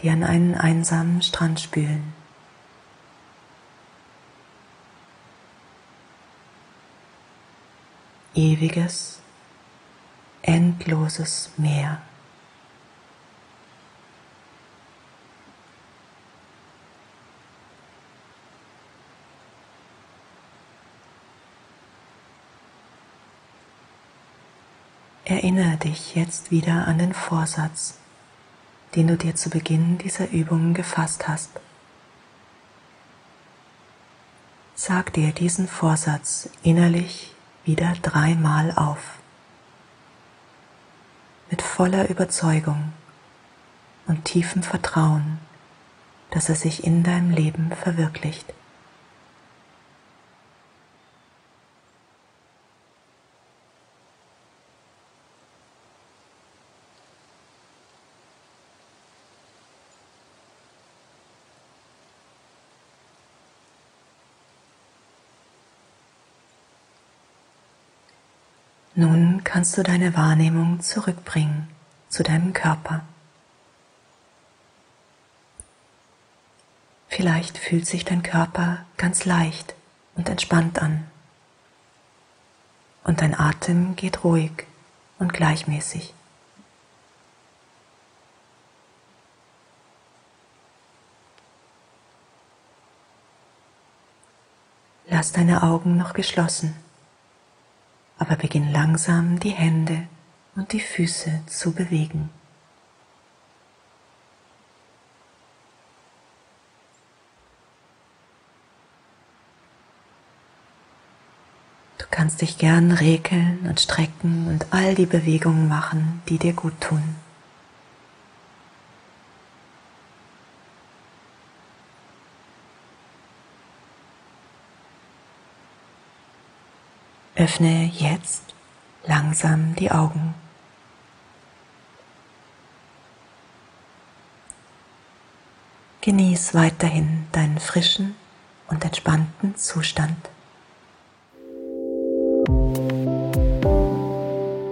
die 0.02 0.10
an 0.10 0.22
einen 0.22 0.54
einsamen 0.54 1.22
Strand 1.22 1.58
spülen. 1.60 2.12
ewiges, 8.38 9.18
endloses 10.42 11.50
Meer. 11.56 12.00
Erinnere 25.24 25.76
dich 25.76 26.14
jetzt 26.14 26.50
wieder 26.50 26.86
an 26.86 26.98
den 26.98 27.12
Vorsatz, 27.12 27.98
den 28.94 29.08
du 29.08 29.16
dir 29.16 29.34
zu 29.34 29.50
Beginn 29.50 29.98
dieser 29.98 30.30
Übungen 30.30 30.74
gefasst 30.74 31.28
hast. 31.28 31.50
Sag 34.74 35.12
dir 35.12 35.32
diesen 35.32 35.68
Vorsatz 35.68 36.48
innerlich 36.62 37.34
wieder 37.64 37.94
dreimal 38.00 38.72
auf. 38.76 39.18
Mit 41.50 41.62
voller 41.62 42.08
Überzeugung 42.08 42.92
und 44.06 44.24
tiefem 44.24 44.62
Vertrauen, 44.62 45.38
dass 46.30 46.48
er 46.48 46.54
sich 46.54 46.84
in 46.84 47.02
deinem 47.02 47.30
Leben 47.30 47.72
verwirklicht. 47.72 48.54
Nun 68.98 69.44
kannst 69.44 69.78
du 69.78 69.84
deine 69.84 70.16
Wahrnehmung 70.16 70.80
zurückbringen 70.80 71.68
zu 72.08 72.24
deinem 72.24 72.52
Körper. 72.52 73.02
Vielleicht 77.06 77.58
fühlt 77.58 77.86
sich 77.86 78.04
dein 78.04 78.24
Körper 78.24 78.84
ganz 78.96 79.24
leicht 79.24 79.76
und 80.16 80.28
entspannt 80.28 80.82
an. 80.82 81.06
Und 83.04 83.20
dein 83.20 83.38
Atem 83.38 83.94
geht 83.94 84.24
ruhig 84.24 84.66
und 85.20 85.32
gleichmäßig. 85.32 86.12
Lass 95.06 95.30
deine 95.30 95.62
Augen 95.62 95.96
noch 95.96 96.14
geschlossen 96.14 96.74
aber 98.18 98.36
beginn 98.36 98.72
langsam 98.72 99.38
die 99.38 99.50
Hände 99.50 100.08
und 100.56 100.72
die 100.72 100.80
Füße 100.80 101.42
zu 101.46 101.72
bewegen. 101.72 102.30
Du 111.98 112.06
kannst 112.10 112.42
dich 112.42 112.58
gern 112.58 112.90
regeln 112.90 113.60
und 113.68 113.80
strecken 113.80 114.48
und 114.48 114.66
all 114.72 114.94
die 114.96 115.06
Bewegungen 115.06 115.68
machen, 115.68 116.22
die 116.28 116.38
dir 116.38 116.52
gut 116.52 116.80
tun. 116.80 117.27
Öffne 127.38 127.88
jetzt 127.94 128.42
langsam 129.06 129.76
die 129.76 129.92
Augen. 129.92 130.34
Genieß 136.00 136.54
weiterhin 136.54 137.28
deinen 137.30 137.60
frischen 137.60 138.16
und 138.66 138.84
entspannten 138.84 139.54
Zustand. 139.56 140.16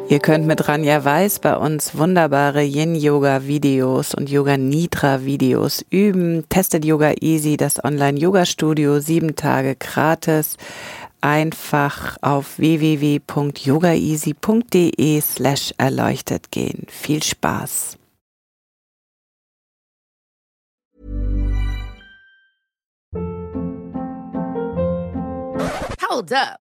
Ihr 0.08 0.20
könnt 0.20 0.46
mit 0.46 0.68
Ranja 0.68 1.04
Weiß 1.04 1.40
bei 1.40 1.56
uns 1.56 1.96
wunderbare 1.96 2.62
Yin-Yoga-Videos 2.62 4.14
und 4.14 4.30
Yoga-Nidra-Videos 4.30 5.84
üben. 5.90 6.48
Testet 6.48 6.84
Yoga 6.84 7.12
Easy, 7.20 7.56
das 7.56 7.82
Online-Yoga-Studio, 7.84 9.00
sieben 9.00 9.34
Tage 9.36 9.74
gratis 9.74 10.56
einfach 11.20 12.16
auf 12.20 12.58
www.yogaeasy.de 12.58 15.20
slash 15.20 15.72
erleuchtet 15.78 16.50
gehen. 16.50 16.86
Viel 16.88 17.22
Spaß! 17.22 17.96
Hold 26.08 26.32
up. 26.32 26.65